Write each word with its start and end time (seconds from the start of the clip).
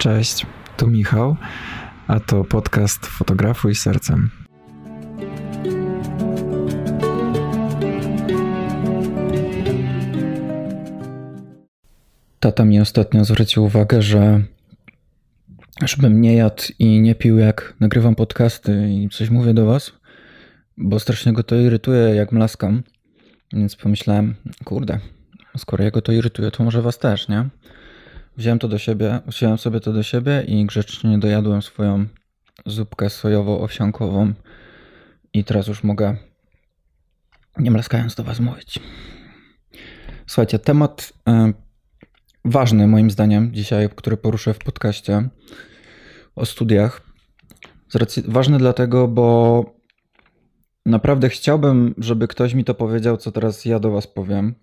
Cześć, 0.00 0.46
tu 0.76 0.86
Michał, 0.86 1.36
a 2.06 2.20
to 2.20 2.44
podcast 2.44 3.06
Fotografuj 3.06 3.74
Sercem. 3.74 4.30
Tata 12.40 12.64
mi 12.64 12.80
ostatnio 12.80 13.24
zwrócił 13.24 13.64
uwagę, 13.64 14.02
że 14.02 14.42
żebym 15.84 16.20
nie 16.20 16.34
jadł 16.34 16.62
i 16.78 17.00
nie 17.00 17.14
pił 17.14 17.38
jak 17.38 17.74
nagrywam 17.80 18.14
podcasty 18.14 18.90
i 18.90 19.08
coś 19.08 19.30
mówię 19.30 19.54
do 19.54 19.66
was, 19.66 19.92
bo 20.76 21.00
strasznie 21.00 21.32
go 21.32 21.42
to 21.42 21.56
irytuje 21.56 22.14
jak 22.14 22.32
mlaskam. 22.32 22.82
Więc 23.52 23.76
pomyślałem, 23.76 24.34
kurde, 24.64 24.98
skoro 25.56 25.84
jego 25.84 26.02
to 26.02 26.12
irytuje, 26.12 26.50
to 26.50 26.64
może 26.64 26.82
was 26.82 26.98
też, 26.98 27.28
nie? 27.28 27.48
Wziąłem 28.36 28.58
to 28.58 28.68
do 28.68 28.78
siebie, 28.78 29.20
wziąłem 29.26 29.58
sobie 29.58 29.80
to 29.80 29.92
do 29.92 30.02
siebie 30.02 30.44
i 30.46 30.66
grzecznie 30.66 31.18
dojadłem 31.18 31.62
swoją 31.62 32.06
zupkę 32.66 33.06
sojowo-owsiankową 33.06 34.32
i 35.32 35.44
teraz 35.44 35.66
już 35.66 35.84
mogę 35.84 36.16
nie 37.58 37.70
mlaskając 37.70 38.14
do 38.14 38.24
was 38.24 38.40
mówić. 38.40 38.78
Słuchajcie, 40.26 40.58
temat 40.58 41.12
y, 41.28 41.32
ważny 42.44 42.86
moim 42.86 43.10
zdaniem 43.10 43.54
dzisiaj, 43.54 43.88
który 43.96 44.16
poruszę 44.16 44.54
w 44.54 44.58
podcaście 44.58 45.28
o 46.36 46.46
studiach. 46.46 47.00
Ważny 48.28 48.58
dlatego, 48.58 49.08
bo 49.08 49.64
naprawdę 50.86 51.28
chciałbym, 51.28 51.94
żeby 51.98 52.28
ktoś 52.28 52.54
mi 52.54 52.64
to 52.64 52.74
powiedział, 52.74 53.16
co 53.16 53.32
teraz 53.32 53.64
ja 53.64 53.78
do 53.78 53.90
was 53.90 54.06
powiem. 54.06 54.54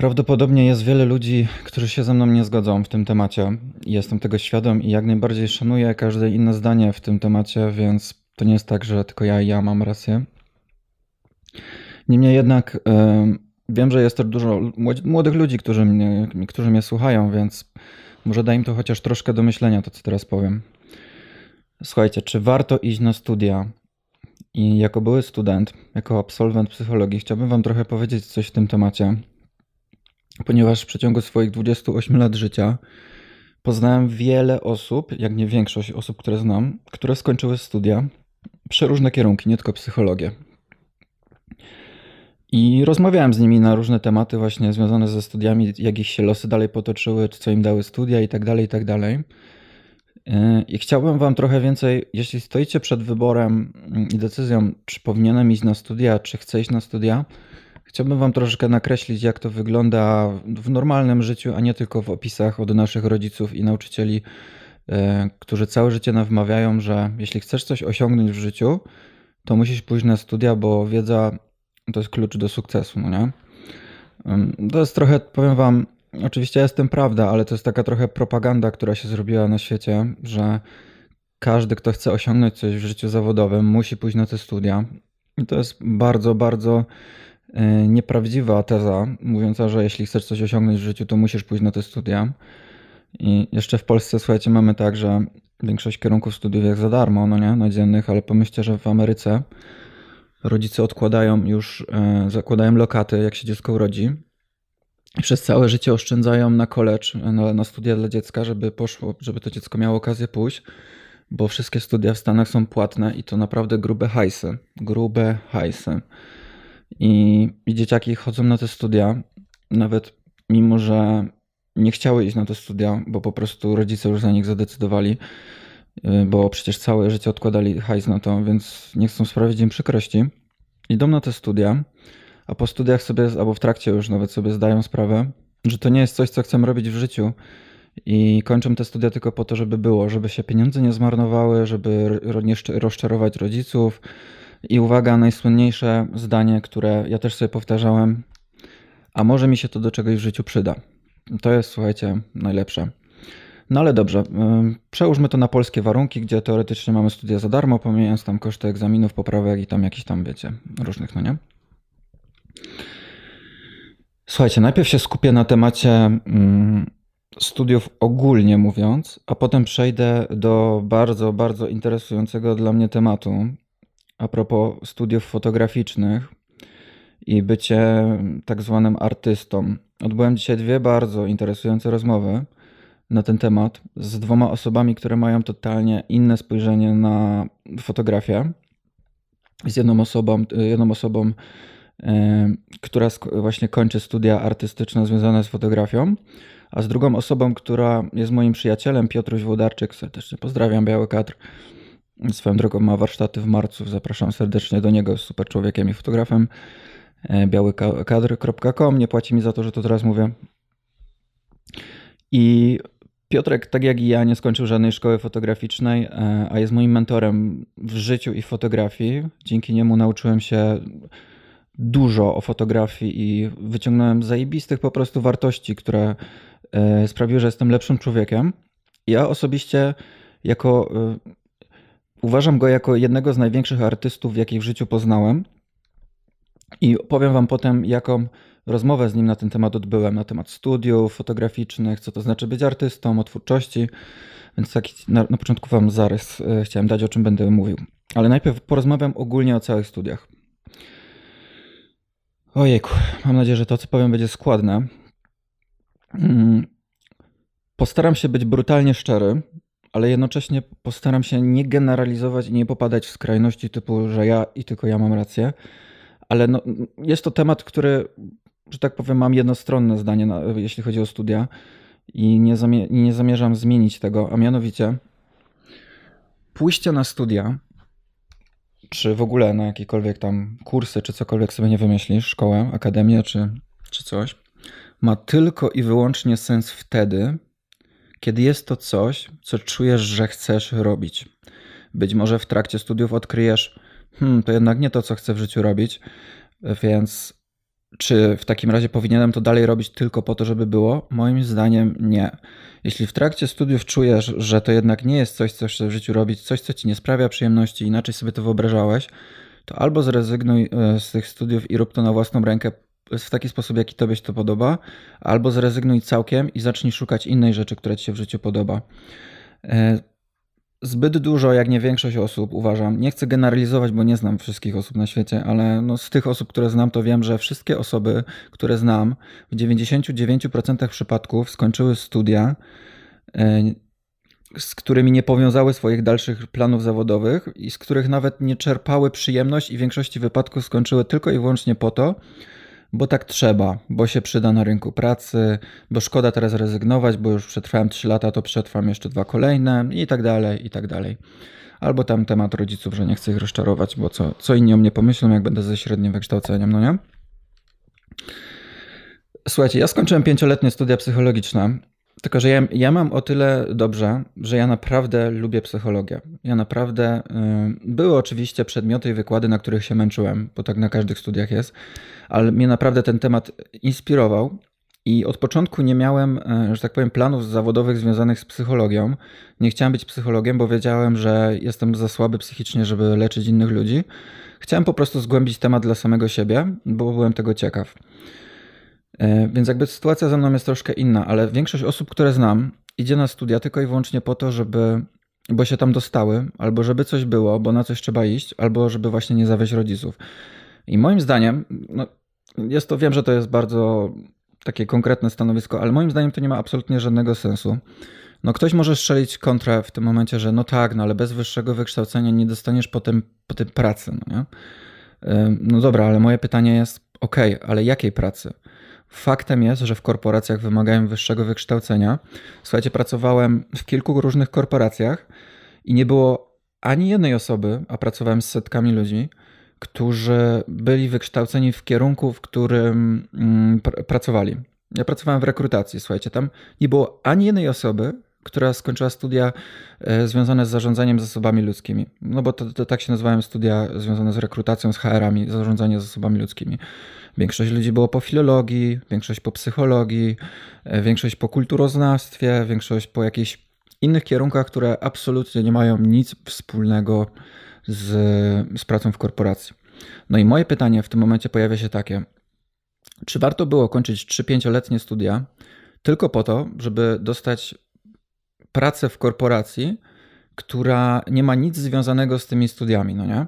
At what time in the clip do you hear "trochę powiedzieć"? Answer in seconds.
27.62-28.26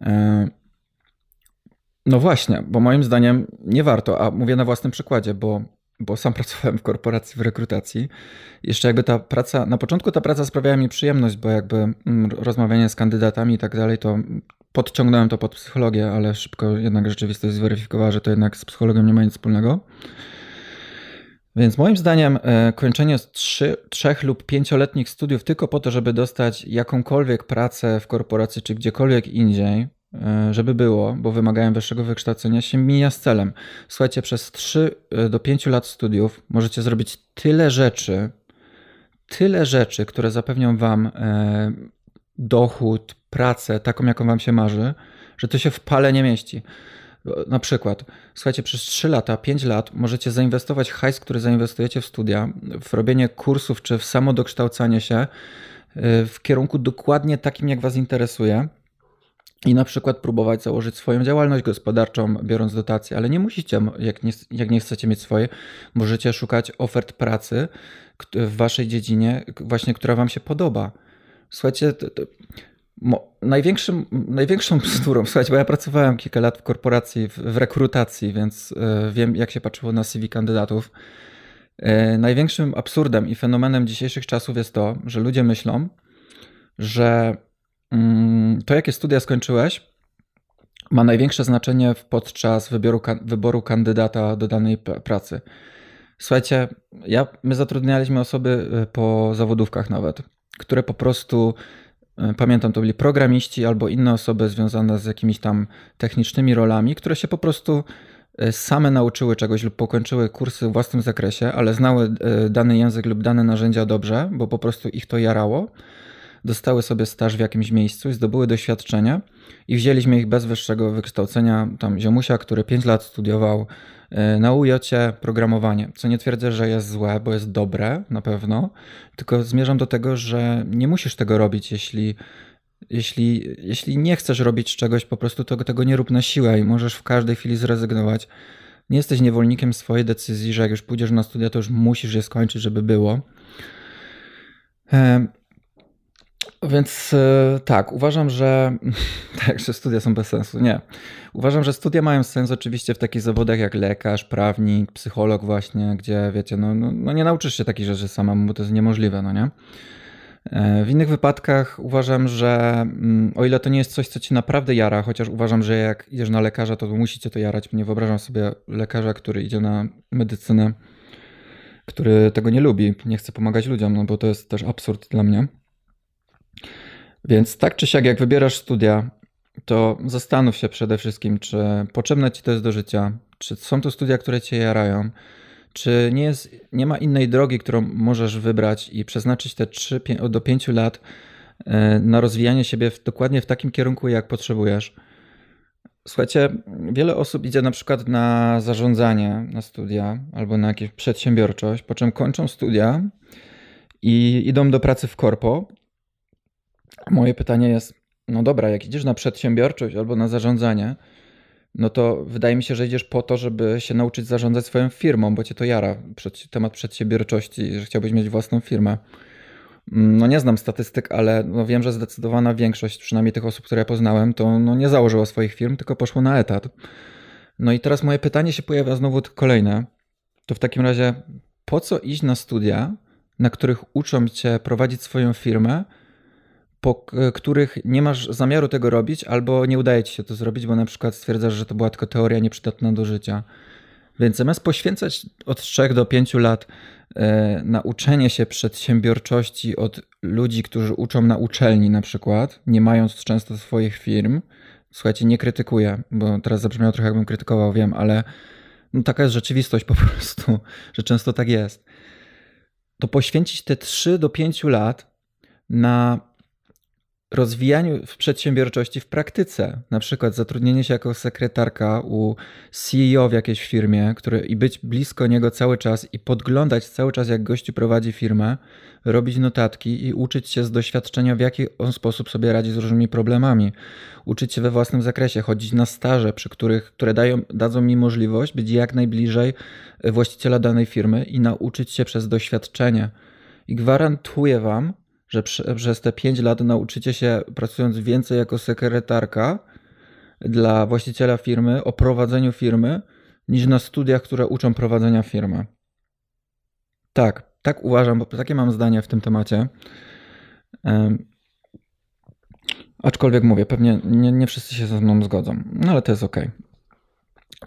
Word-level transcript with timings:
E, 0.00 0.48
no 2.06 2.20
właśnie, 2.20 2.64
bo 2.68 2.80
moim 2.80 3.04
zdaniem 3.04 3.46
nie 3.64 3.84
warto, 3.84 4.20
a 4.20 4.30
mówię 4.30 4.56
na 4.56 4.64
własnym 4.64 4.90
przykładzie, 4.90 5.34
bo, 5.34 5.62
bo 6.00 6.16
sam 6.16 6.32
pracowałem 6.38 6.78
w 6.78 6.82
korporacji, 6.82 7.38
w 7.38 7.40
rekrutacji. 7.40 8.08
Jeszcze 8.62 8.88
jakby 8.88 9.02
ta 9.02 9.18
praca, 9.18 9.66
na 9.66 9.78
początku 9.78 10.12
ta 10.12 10.20
praca 10.20 10.44
sprawiała 10.44 10.76
mi 10.76 10.88
przyjemność, 10.88 11.36
bo 11.36 11.50
jakby 11.50 11.76
mm, 11.76 12.30
rozmawianie 12.30 12.88
z 12.88 12.96
kandydatami 12.96 13.54
i 13.54 13.58
tak 13.58 13.76
dalej, 13.76 13.98
to 13.98 14.18
podciągnąłem 14.72 15.28
to 15.28 15.38
pod 15.38 15.54
psychologię, 15.54 16.10
ale 16.10 16.34
szybko 16.34 16.70
jednak 16.70 17.08
rzeczywistość 17.08 17.54
zweryfikowała, 17.54 18.12
że 18.12 18.20
to 18.20 18.30
jednak 18.30 18.56
z 18.56 18.64
psychologią 18.64 19.02
nie 19.02 19.14
ma 19.14 19.24
nic 19.24 19.32
wspólnego. 19.32 19.80
Więc 21.56 21.78
moim 21.78 21.96
zdaniem 21.96 22.38
e, 22.42 22.72
kończenie 22.72 23.18
trzy, 23.32 23.76
trzech 23.90 24.22
lub 24.22 24.42
pięcioletnich 24.42 25.08
studiów 25.08 25.44
tylko 25.44 25.68
po 25.68 25.80
to, 25.80 25.90
żeby 25.90 26.12
dostać 26.12 26.64
jakąkolwiek 26.64 27.44
pracę 27.44 28.00
w 28.00 28.06
korporacji 28.06 28.62
czy 28.62 28.74
gdziekolwiek 28.74 29.28
indziej, 29.28 29.86
e, 30.14 30.54
żeby 30.54 30.74
było, 30.74 31.16
bo 31.18 31.32
wymagają 31.32 31.72
wyższego 31.72 32.04
wykształcenia, 32.04 32.60
się 32.60 32.78
mija 32.78 33.10
z 33.10 33.20
celem. 33.20 33.52
Słuchajcie, 33.88 34.22
przez 34.22 34.50
3 34.50 34.94
e, 35.10 35.28
do 35.28 35.40
5 35.40 35.66
lat 35.66 35.86
studiów 35.86 36.42
możecie 36.48 36.82
zrobić 36.82 37.18
tyle 37.34 37.70
rzeczy, 37.70 38.30
tyle 39.28 39.66
rzeczy, 39.66 40.06
które 40.06 40.30
zapewnią 40.30 40.76
wam 40.76 41.10
dochód, 42.38 43.14
pracę 43.30 43.80
taką, 43.80 44.06
jaką 44.06 44.26
wam 44.26 44.40
się 44.40 44.52
marzy, 44.52 44.94
że 45.38 45.48
to 45.48 45.58
się 45.58 45.70
w 45.70 45.80
pale 45.80 46.12
nie 46.12 46.22
mieści. 46.22 46.62
Na 47.46 47.58
przykład, 47.58 48.04
słuchajcie, 48.34 48.62
przez 48.62 48.80
3 48.80 49.08
lata, 49.08 49.36
5 49.36 49.64
lat 49.64 49.90
możecie 49.94 50.30
zainwestować 50.30 50.90
hajs, 50.90 51.20
który 51.20 51.40
zainwestujecie 51.40 52.00
w 52.00 52.06
studia, 52.06 52.48
w 52.82 52.94
robienie 52.94 53.28
kursów 53.28 53.82
czy 53.82 53.98
w 53.98 54.04
samo 54.04 54.32
dokształcanie 54.32 55.00
się 55.00 55.26
y, 55.96 56.26
w 56.26 56.38
kierunku 56.42 56.78
dokładnie 56.78 57.38
takim, 57.38 57.68
jak 57.68 57.80
Was 57.80 57.96
interesuje. 57.96 58.68
i 59.66 59.74
na 59.74 59.84
przykład 59.84 60.18
próbować 60.18 60.62
założyć 60.62 60.96
swoją 60.96 61.24
działalność 61.24 61.64
gospodarczą, 61.64 62.34
biorąc 62.34 62.74
dotacje, 62.74 63.16
ale 63.16 63.30
nie 63.30 63.40
musicie, 63.40 63.80
jak 63.98 64.22
nie, 64.22 64.32
jak 64.50 64.70
nie 64.70 64.80
chcecie 64.80 65.08
mieć 65.08 65.20
swojej, 65.20 65.48
możecie 65.94 66.32
szukać 66.32 66.72
ofert 66.78 67.12
pracy 67.12 67.68
w 68.34 68.56
waszej 68.56 68.88
dziedzinie, 68.88 69.44
właśnie 69.60 69.94
która 69.94 70.16
wam 70.16 70.28
się 70.28 70.40
podoba. 70.40 70.92
Słuchajcie, 71.50 71.92
to, 71.92 72.10
to, 72.10 72.22
mo, 73.00 73.36
największym, 73.42 74.06
największą 74.28 74.78
bzdurą, 74.78 75.24
słuchajcie, 75.24 75.50
bo 75.50 75.56
ja 75.56 75.64
pracowałem 75.64 76.16
kilka 76.16 76.40
lat 76.40 76.58
w 76.58 76.62
korporacji, 76.62 77.28
w, 77.28 77.38
w 77.38 77.56
rekrutacji, 77.56 78.32
więc 78.32 78.72
y, 78.72 78.76
wiem, 79.12 79.36
jak 79.36 79.50
się 79.50 79.60
patrzyło 79.60 79.92
na 79.92 80.04
CV 80.04 80.28
kandydatów. 80.28 80.90
Y, 81.82 82.18
największym 82.18 82.74
absurdem 82.76 83.28
i 83.28 83.34
fenomenem 83.34 83.86
dzisiejszych 83.86 84.26
czasów 84.26 84.56
jest 84.56 84.74
to, 84.74 84.96
że 85.06 85.20
ludzie 85.20 85.42
myślą, 85.42 85.88
że 86.78 87.36
Mm, 87.92 88.62
to, 88.62 88.74
jakie 88.74 88.92
studia 88.92 89.20
skończyłeś, 89.20 89.92
ma 90.90 91.04
największe 91.04 91.44
znaczenie 91.44 91.94
podczas 92.08 92.68
wyboru, 92.68 93.00
wyboru 93.22 93.62
kandydata 93.62 94.36
do 94.36 94.48
danej 94.48 94.78
pracy. 94.78 95.40
Słuchajcie, 96.18 96.68
ja, 97.06 97.26
my 97.42 97.54
zatrudnialiśmy 97.54 98.20
osoby 98.20 98.70
y, 98.82 98.86
po 98.86 99.34
zawodówkach 99.34 99.90
nawet, 99.90 100.22
które 100.58 100.82
po 100.82 100.94
prostu, 100.94 101.54
y, 101.56 101.81
pamiętam, 102.36 102.72
to 102.72 102.80
byli 102.80 102.94
programiści 102.94 103.64
albo 103.66 103.88
inne 103.88 104.12
osoby 104.12 104.48
związane 104.48 104.98
z 104.98 105.04
jakimiś 105.04 105.38
tam 105.38 105.66
technicznymi 105.98 106.54
rolami, 106.54 106.94
które 106.94 107.16
się 107.16 107.28
po 107.28 107.38
prostu 107.38 107.84
y, 108.42 108.52
same 108.52 108.90
nauczyły 108.90 109.36
czegoś 109.36 109.62
lub 109.62 109.76
pokończyły 109.76 110.28
kursy 110.28 110.68
w 110.68 110.72
własnym 110.72 111.02
zakresie, 111.02 111.52
ale 111.52 111.74
znały 111.74 112.14
dany 112.50 112.78
język 112.78 113.06
lub 113.06 113.22
dane 113.22 113.44
narzędzia 113.44 113.86
dobrze, 113.86 114.30
bo 114.32 114.48
po 114.48 114.58
prostu 114.58 114.88
ich 114.88 115.06
to 115.06 115.18
jarało 115.18 115.68
dostały 116.44 116.82
sobie 116.82 117.06
staż 117.06 117.36
w 117.36 117.40
jakimś 117.40 117.70
miejscu 117.70 118.08
i 118.08 118.12
zdobyły 118.12 118.46
doświadczenie 118.46 119.20
i 119.68 119.76
wzięliśmy 119.76 120.18
ich 120.18 120.26
bez 120.26 120.44
wyższego 120.44 120.90
wykształcenia, 120.90 121.68
tam 121.78 121.98
ziomusia, 121.98 122.38
który 122.38 122.64
5 122.64 122.84
lat 122.84 123.02
studiował 123.02 123.66
e, 124.10 124.38
na 124.38 124.52
UJ 124.52 124.70
programowanie, 125.20 125.90
co 125.96 126.08
nie 126.08 126.18
twierdzę, 126.18 126.52
że 126.52 126.68
jest 126.68 126.90
złe, 126.90 127.20
bo 127.20 127.34
jest 127.34 127.50
dobre 127.50 128.02
na 128.10 128.22
pewno, 128.22 128.70
tylko 129.16 129.42
zmierzam 129.42 129.78
do 129.78 129.86
tego, 129.86 130.16
że 130.16 130.64
nie 130.70 130.88
musisz 130.88 131.16
tego 131.16 131.38
robić, 131.38 131.72
jeśli 131.72 132.14
jeśli, 132.90 133.56
jeśli 133.58 133.98
nie 133.98 134.16
chcesz 134.16 134.40
robić 134.40 134.76
czegoś, 134.76 135.04
po 135.04 135.16
prostu 135.16 135.44
to, 135.44 135.56
tego 135.56 135.84
nie 135.84 135.96
rób 135.96 136.10
na 136.10 136.22
siłę 136.22 136.58
i 136.58 136.64
możesz 136.64 136.94
w 136.94 137.02
każdej 137.02 137.36
chwili 137.36 137.56
zrezygnować. 137.56 138.28
Nie 138.90 138.96
jesteś 138.96 139.20
niewolnikiem 139.20 139.72
swojej 139.72 140.04
decyzji, 140.04 140.52
że 140.52 140.62
jak 140.62 140.70
już 140.70 140.82
pójdziesz 140.82 141.10
na 141.10 141.22
studia, 141.22 141.50
to 141.50 141.58
już 141.58 141.68
musisz 141.68 142.14
je 142.14 142.22
skończyć, 142.22 142.62
żeby 142.62 142.82
było. 142.82 143.20
Więc 146.68 147.14
e, 147.14 147.60
tak, 147.64 147.92
uważam, 147.92 148.30
że 148.30 148.76
tak, 149.46 149.60
że 149.60 149.72
studia 149.72 150.00
są 150.00 150.14
bez 150.14 150.28
sensu. 150.28 150.60
Nie. 150.60 150.80
Uważam, 151.32 151.64
że 151.64 151.72
studia 151.72 152.02
mają 152.02 152.22
sens 152.22 152.50
oczywiście 152.50 152.94
w 152.94 152.98
takich 152.98 153.22
zawodach 153.22 153.58
jak 153.58 153.74
lekarz, 153.74 154.24
prawnik, 154.24 154.92
psycholog 154.92 155.44
właśnie, 155.44 155.94
gdzie 155.98 156.30
wiecie, 156.34 156.56
no, 156.56 156.74
no, 156.74 156.92
no 156.92 157.12
nie 157.12 157.24
nauczysz 157.24 157.54
się 157.54 157.64
takich 157.64 157.86
rzeczy 157.86 158.08
samemu, 158.08 158.46
bo 158.46 158.54
to 158.54 158.62
jest 158.62 158.72
niemożliwe, 158.72 159.22
no 159.22 159.32
nie? 159.32 159.50
E, 160.50 160.84
w 160.84 160.90
innych 160.90 161.08
wypadkach 161.08 161.78
uważam, 161.78 162.28
że 162.28 162.80
mm, 162.80 163.32
o 163.36 163.44
ile 163.44 163.60
to 163.60 163.70
nie 163.70 163.78
jest 163.78 163.92
coś, 163.92 164.08
co 164.08 164.20
ci 164.20 164.34
naprawdę 164.34 164.74
jara, 164.74 165.02
chociaż 165.02 165.28
uważam, 165.28 165.62
że 165.62 165.76
jak 165.76 166.08
idziesz 166.08 166.30
na 166.30 166.40
lekarza, 166.40 166.76
to 166.76 166.86
musicie 166.86 167.30
to 167.30 167.38
jarać. 167.38 167.72
Nie 167.72 167.84
wyobrażam 167.84 168.18
sobie 168.18 168.52
lekarza, 168.68 169.14
który 169.14 169.42
idzie 169.42 169.60
na 169.60 169.86
medycynę, 170.12 170.72
który 171.86 172.30
tego 172.30 172.50
nie 172.50 172.60
lubi, 172.60 172.94
nie 173.06 173.16
chce 173.16 173.32
pomagać 173.32 173.66
ludziom, 173.66 173.96
no 173.96 174.04
bo 174.04 174.18
to 174.18 174.26
jest 174.26 174.50
też 174.50 174.62
absurd 174.62 175.08
dla 175.08 175.22
mnie. 175.22 175.46
Więc 177.24 177.56
tak 177.56 177.76
czy 177.76 177.86
siak, 177.86 178.04
jak 178.04 178.18
wybierasz 178.18 178.56
studia, 178.56 179.10
to 179.64 179.98
zastanów 180.06 180.56
się 180.56 180.68
przede 180.68 180.98
wszystkim, 180.98 181.38
czy 181.38 181.58
potrzebne 181.92 182.30
ci 182.30 182.42
to 182.42 182.50
jest 182.50 182.64
do 182.64 182.72
życia, 182.72 183.12
czy 183.38 183.56
są 183.56 183.80
to 183.80 183.90
studia, 183.90 184.18
które 184.18 184.40
cię 184.40 184.56
jarają, 184.56 185.10
czy 185.72 186.10
nie, 186.12 186.22
jest, 186.22 186.50
nie 186.72 186.86
ma 186.86 186.98
innej 186.98 187.28
drogi, 187.28 187.58
którą 187.58 187.80
możesz 187.80 188.38
wybrać 188.38 188.90
i 188.92 189.04
przeznaczyć 189.04 189.54
te 189.54 189.66
3 189.66 190.00
do 190.28 190.40
5 190.40 190.68
lat 190.68 191.00
e, 191.66 191.98
na 191.98 192.20
rozwijanie 192.20 192.64
siebie 192.64 192.90
w, 192.90 193.02
dokładnie 193.02 193.40
w 193.40 193.46
takim 193.46 193.70
kierunku, 193.70 194.08
jak 194.08 194.28
potrzebujesz. 194.28 194.94
Słuchajcie, 196.08 196.48
wiele 196.92 197.16
osób 197.16 197.46
idzie 197.46 197.62
na 197.62 197.70
przykład 197.70 198.08
na 198.08 198.60
zarządzanie 198.60 199.46
na 199.52 199.62
studia 199.62 200.18
albo 200.32 200.58
na 200.58 200.68
jakąś 200.68 200.90
przedsiębiorczość, 200.90 201.82
po 201.82 201.94
czym 201.94 202.12
kończą 202.12 202.48
studia 202.48 203.02
i 204.02 204.42
idą 204.46 204.70
do 204.70 204.80
pracy 204.80 205.06
w 205.06 205.16
korpo 205.16 205.68
Moje 207.10 207.34
pytanie 207.34 207.68
jest, 207.68 207.94
no 208.28 208.42
dobra, 208.42 208.68
jak 208.68 208.84
idziesz 208.84 209.04
na 209.04 209.14
przedsiębiorczość 209.14 209.96
albo 209.96 210.16
na 210.16 210.28
zarządzanie, 210.28 210.96
no 211.74 211.90
to 211.90 212.24
wydaje 212.24 212.56
mi 212.56 212.62
się, 212.62 212.74
że 212.74 212.86
idziesz 212.86 213.04
po 213.04 213.22
to, 213.22 213.36
żeby 213.36 213.76
się 213.78 213.94
nauczyć 213.94 214.26
zarządzać 214.26 214.66
swoją 214.66 214.88
firmą, 214.88 215.34
bo 215.34 215.44
cię 215.44 215.54
to 215.54 215.64
jara, 215.64 215.96
temat 216.50 216.72
przedsiębiorczości, 216.72 217.74
że 217.74 217.84
chciałbyś 217.84 218.12
mieć 218.12 218.28
własną 218.28 218.60
firmę. 218.60 218.98
Mm, 219.92 220.16
no 220.16 220.26
nie 220.26 220.40
znam 220.40 220.58
statystyk, 220.58 221.12
ale 221.12 221.44
no 221.44 221.66
wiem, 221.66 221.82
że 221.82 221.92
zdecydowana 221.92 222.54
większość, 222.54 222.98
przynajmniej 222.98 223.32
tych 223.32 223.46
osób, 223.46 223.64
które 223.66 223.78
ja 223.78 223.84
poznałem, 223.84 224.34
to 224.34 224.58
no 224.58 224.74
nie 224.74 224.88
założyło 224.88 225.26
swoich 225.26 225.54
firm, 225.54 225.76
tylko 225.76 225.96
poszło 225.96 226.22
na 226.22 226.38
etat. 226.38 226.68
No 227.58 227.72
i 227.72 227.80
teraz 227.80 228.02
moje 228.02 228.18
pytanie 228.18 228.52
się 228.52 228.62
pojawia 228.62 228.96
znowu 228.96 229.22
kolejne. 229.34 229.84
To 230.46 230.54
w 230.54 230.58
takim 230.58 230.82
razie, 230.82 231.14
po 231.64 231.80
co 231.80 231.98
iść 231.98 232.22
na 232.22 232.34
studia, 232.34 232.96
na 233.38 233.50
których 233.50 233.96
uczą 233.96 234.28
cię 234.28 234.60
prowadzić 234.62 235.02
swoją 235.02 235.32
firmę, 235.32 235.84
po 236.82 237.06
których 237.34 237.78
nie 237.84 238.02
masz 238.02 238.28
zamiaru 238.28 238.68
tego 238.68 238.90
robić, 238.90 239.24
albo 239.24 239.66
nie 239.66 239.78
udaje 239.78 240.04
ci 240.04 240.14
się 240.14 240.24
to 240.24 240.34
zrobić, 240.34 240.66
bo 240.66 240.76
na 240.76 240.84
przykład 240.84 241.14
stwierdzasz, 241.14 241.54
że 241.54 241.66
to 241.66 241.74
była 241.74 241.90
tylko 241.90 242.06
teoria 242.06 242.38
nieprzydatna 242.38 242.92
do 242.92 243.04
życia. 243.04 243.42
Więc 244.20 244.36
zamiast 244.36 244.64
poświęcać 244.64 245.26
od 245.46 245.60
3 245.60 245.88
do 245.88 246.06
5 246.06 246.34
lat 246.34 246.66
e, 247.16 247.62
na 247.64 247.80
uczenie 247.80 248.30
się 248.30 248.46
przedsiębiorczości 248.46 249.76
od 249.76 250.00
ludzi, 250.22 250.62
którzy 250.62 250.94
uczą 250.94 251.22
na 251.22 251.36
uczelni 251.36 251.90
na 251.90 252.00
przykład, 252.00 252.60
nie 252.66 252.80
mając 252.80 253.14
często 253.14 253.58
swoich 253.58 253.96
firm, 253.96 254.40
słuchajcie, 254.90 255.24
nie 255.24 255.38
krytykuję, 255.38 256.02
bo 256.10 256.38
teraz 256.38 256.60
zabrzmiało 256.60 256.92
trochę 256.92 257.06
jakbym 257.06 257.24
krytykował, 257.24 257.72
wiem, 257.72 257.94
ale 257.94 258.24
no 258.92 259.02
taka 259.02 259.22
jest 259.22 259.34
rzeczywistość 259.34 259.84
po 259.84 259.94
prostu, 260.04 260.58
że 260.92 261.02
często 261.02 261.32
tak 261.32 261.48
jest. 261.48 261.84
To 263.00 263.08
poświęcić 263.08 263.62
te 263.62 263.76
3 263.76 264.18
do 264.18 264.28
5 264.28 264.64
lat 264.64 265.12
na 265.70 266.31
rozwijaniu 267.34 268.06
w 268.06 268.16
przedsiębiorczości 268.16 269.00
w 269.00 269.06
praktyce, 269.06 269.80
na 269.90 270.00
przykład 270.00 270.34
zatrudnienie 270.34 270.84
się 270.84 270.94
jako 270.94 271.14
sekretarka 271.14 272.00
u 272.00 272.36
CEO 272.70 273.28
w 273.28 273.32
jakiejś 273.32 273.66
firmie, 273.66 274.14
który, 274.16 274.40
i 274.40 274.56
być 274.56 274.78
blisko 274.82 275.26
niego 275.26 275.50
cały 275.50 275.78
czas 275.78 276.08
i 276.12 276.18
podglądać 276.18 276.88
cały 276.88 277.12
czas, 277.12 277.28
jak 277.28 277.42
gościu 277.42 277.72
prowadzi 277.72 278.12
firmę, 278.12 278.56
robić 279.04 279.38
notatki 279.38 280.06
i 280.06 280.14
uczyć 280.14 280.48
się 280.48 280.64
z 280.64 280.70
doświadczenia, 280.70 281.36
w 281.36 281.40
jaki 281.40 281.66
on 281.78 281.92
sposób 281.92 282.30
sobie 282.30 282.52
radzi 282.52 282.70
z 282.70 282.76
różnymi 282.76 283.08
problemami, 283.08 283.72
uczyć 284.24 284.54
się 284.54 284.60
we 284.60 284.70
własnym 284.70 285.02
zakresie, 285.02 285.40
chodzić 285.40 285.72
na 285.72 285.86
staże, 285.86 286.32
przy 286.32 286.48
których, 286.48 286.84
które 286.84 287.14
dają, 287.14 287.42
dadzą 287.50 287.80
mi 287.80 287.96
możliwość 287.96 288.54
być 288.54 288.70
jak 288.70 288.94
najbliżej 288.94 289.54
właściciela 290.04 290.58
danej 290.58 290.86
firmy 290.86 291.24
i 291.24 291.40
nauczyć 291.40 291.90
się 291.90 292.04
przez 292.04 292.28
doświadczenie. 292.28 293.10
I 293.68 293.74
gwarantuję 293.74 294.60
Wam, 294.60 294.92
że 295.32 295.42
przez 295.76 296.00
te 296.00 296.12
5 296.12 296.40
lat 296.40 296.60
nauczycie 296.60 297.14
się, 297.14 297.40
pracując 297.54 297.98
więcej 297.98 298.38
jako 298.38 298.58
sekretarka 298.58 299.58
dla 300.40 300.86
właściciela 300.86 301.36
firmy, 301.36 301.84
o 301.84 301.92
prowadzeniu 301.92 302.52
firmy, 302.52 303.02
niż 303.48 303.66
na 303.66 303.78
studiach, 303.78 304.22
które 304.22 304.46
uczą 304.46 304.74
prowadzenia 304.74 305.22
firmy. 305.22 305.66
Tak, 307.12 307.52
tak 307.62 307.84
uważam, 307.84 308.18
bo 308.18 308.24
takie 308.24 308.54
mam 308.54 308.72
zdanie 308.72 309.02
w 309.02 309.08
tym 309.08 309.20
temacie. 309.20 309.68
Aczkolwiek 313.02 313.44
mówię, 313.44 313.66
pewnie 313.66 314.00
nie, 314.04 314.32
nie 314.32 314.46
wszyscy 314.46 314.74
się 314.74 314.86
ze 314.86 315.00
mną 315.00 315.22
zgodzą, 315.22 315.62
no 315.72 315.92
ale 315.92 316.02
to 316.02 316.12
jest 316.12 316.22
ok. 316.22 316.36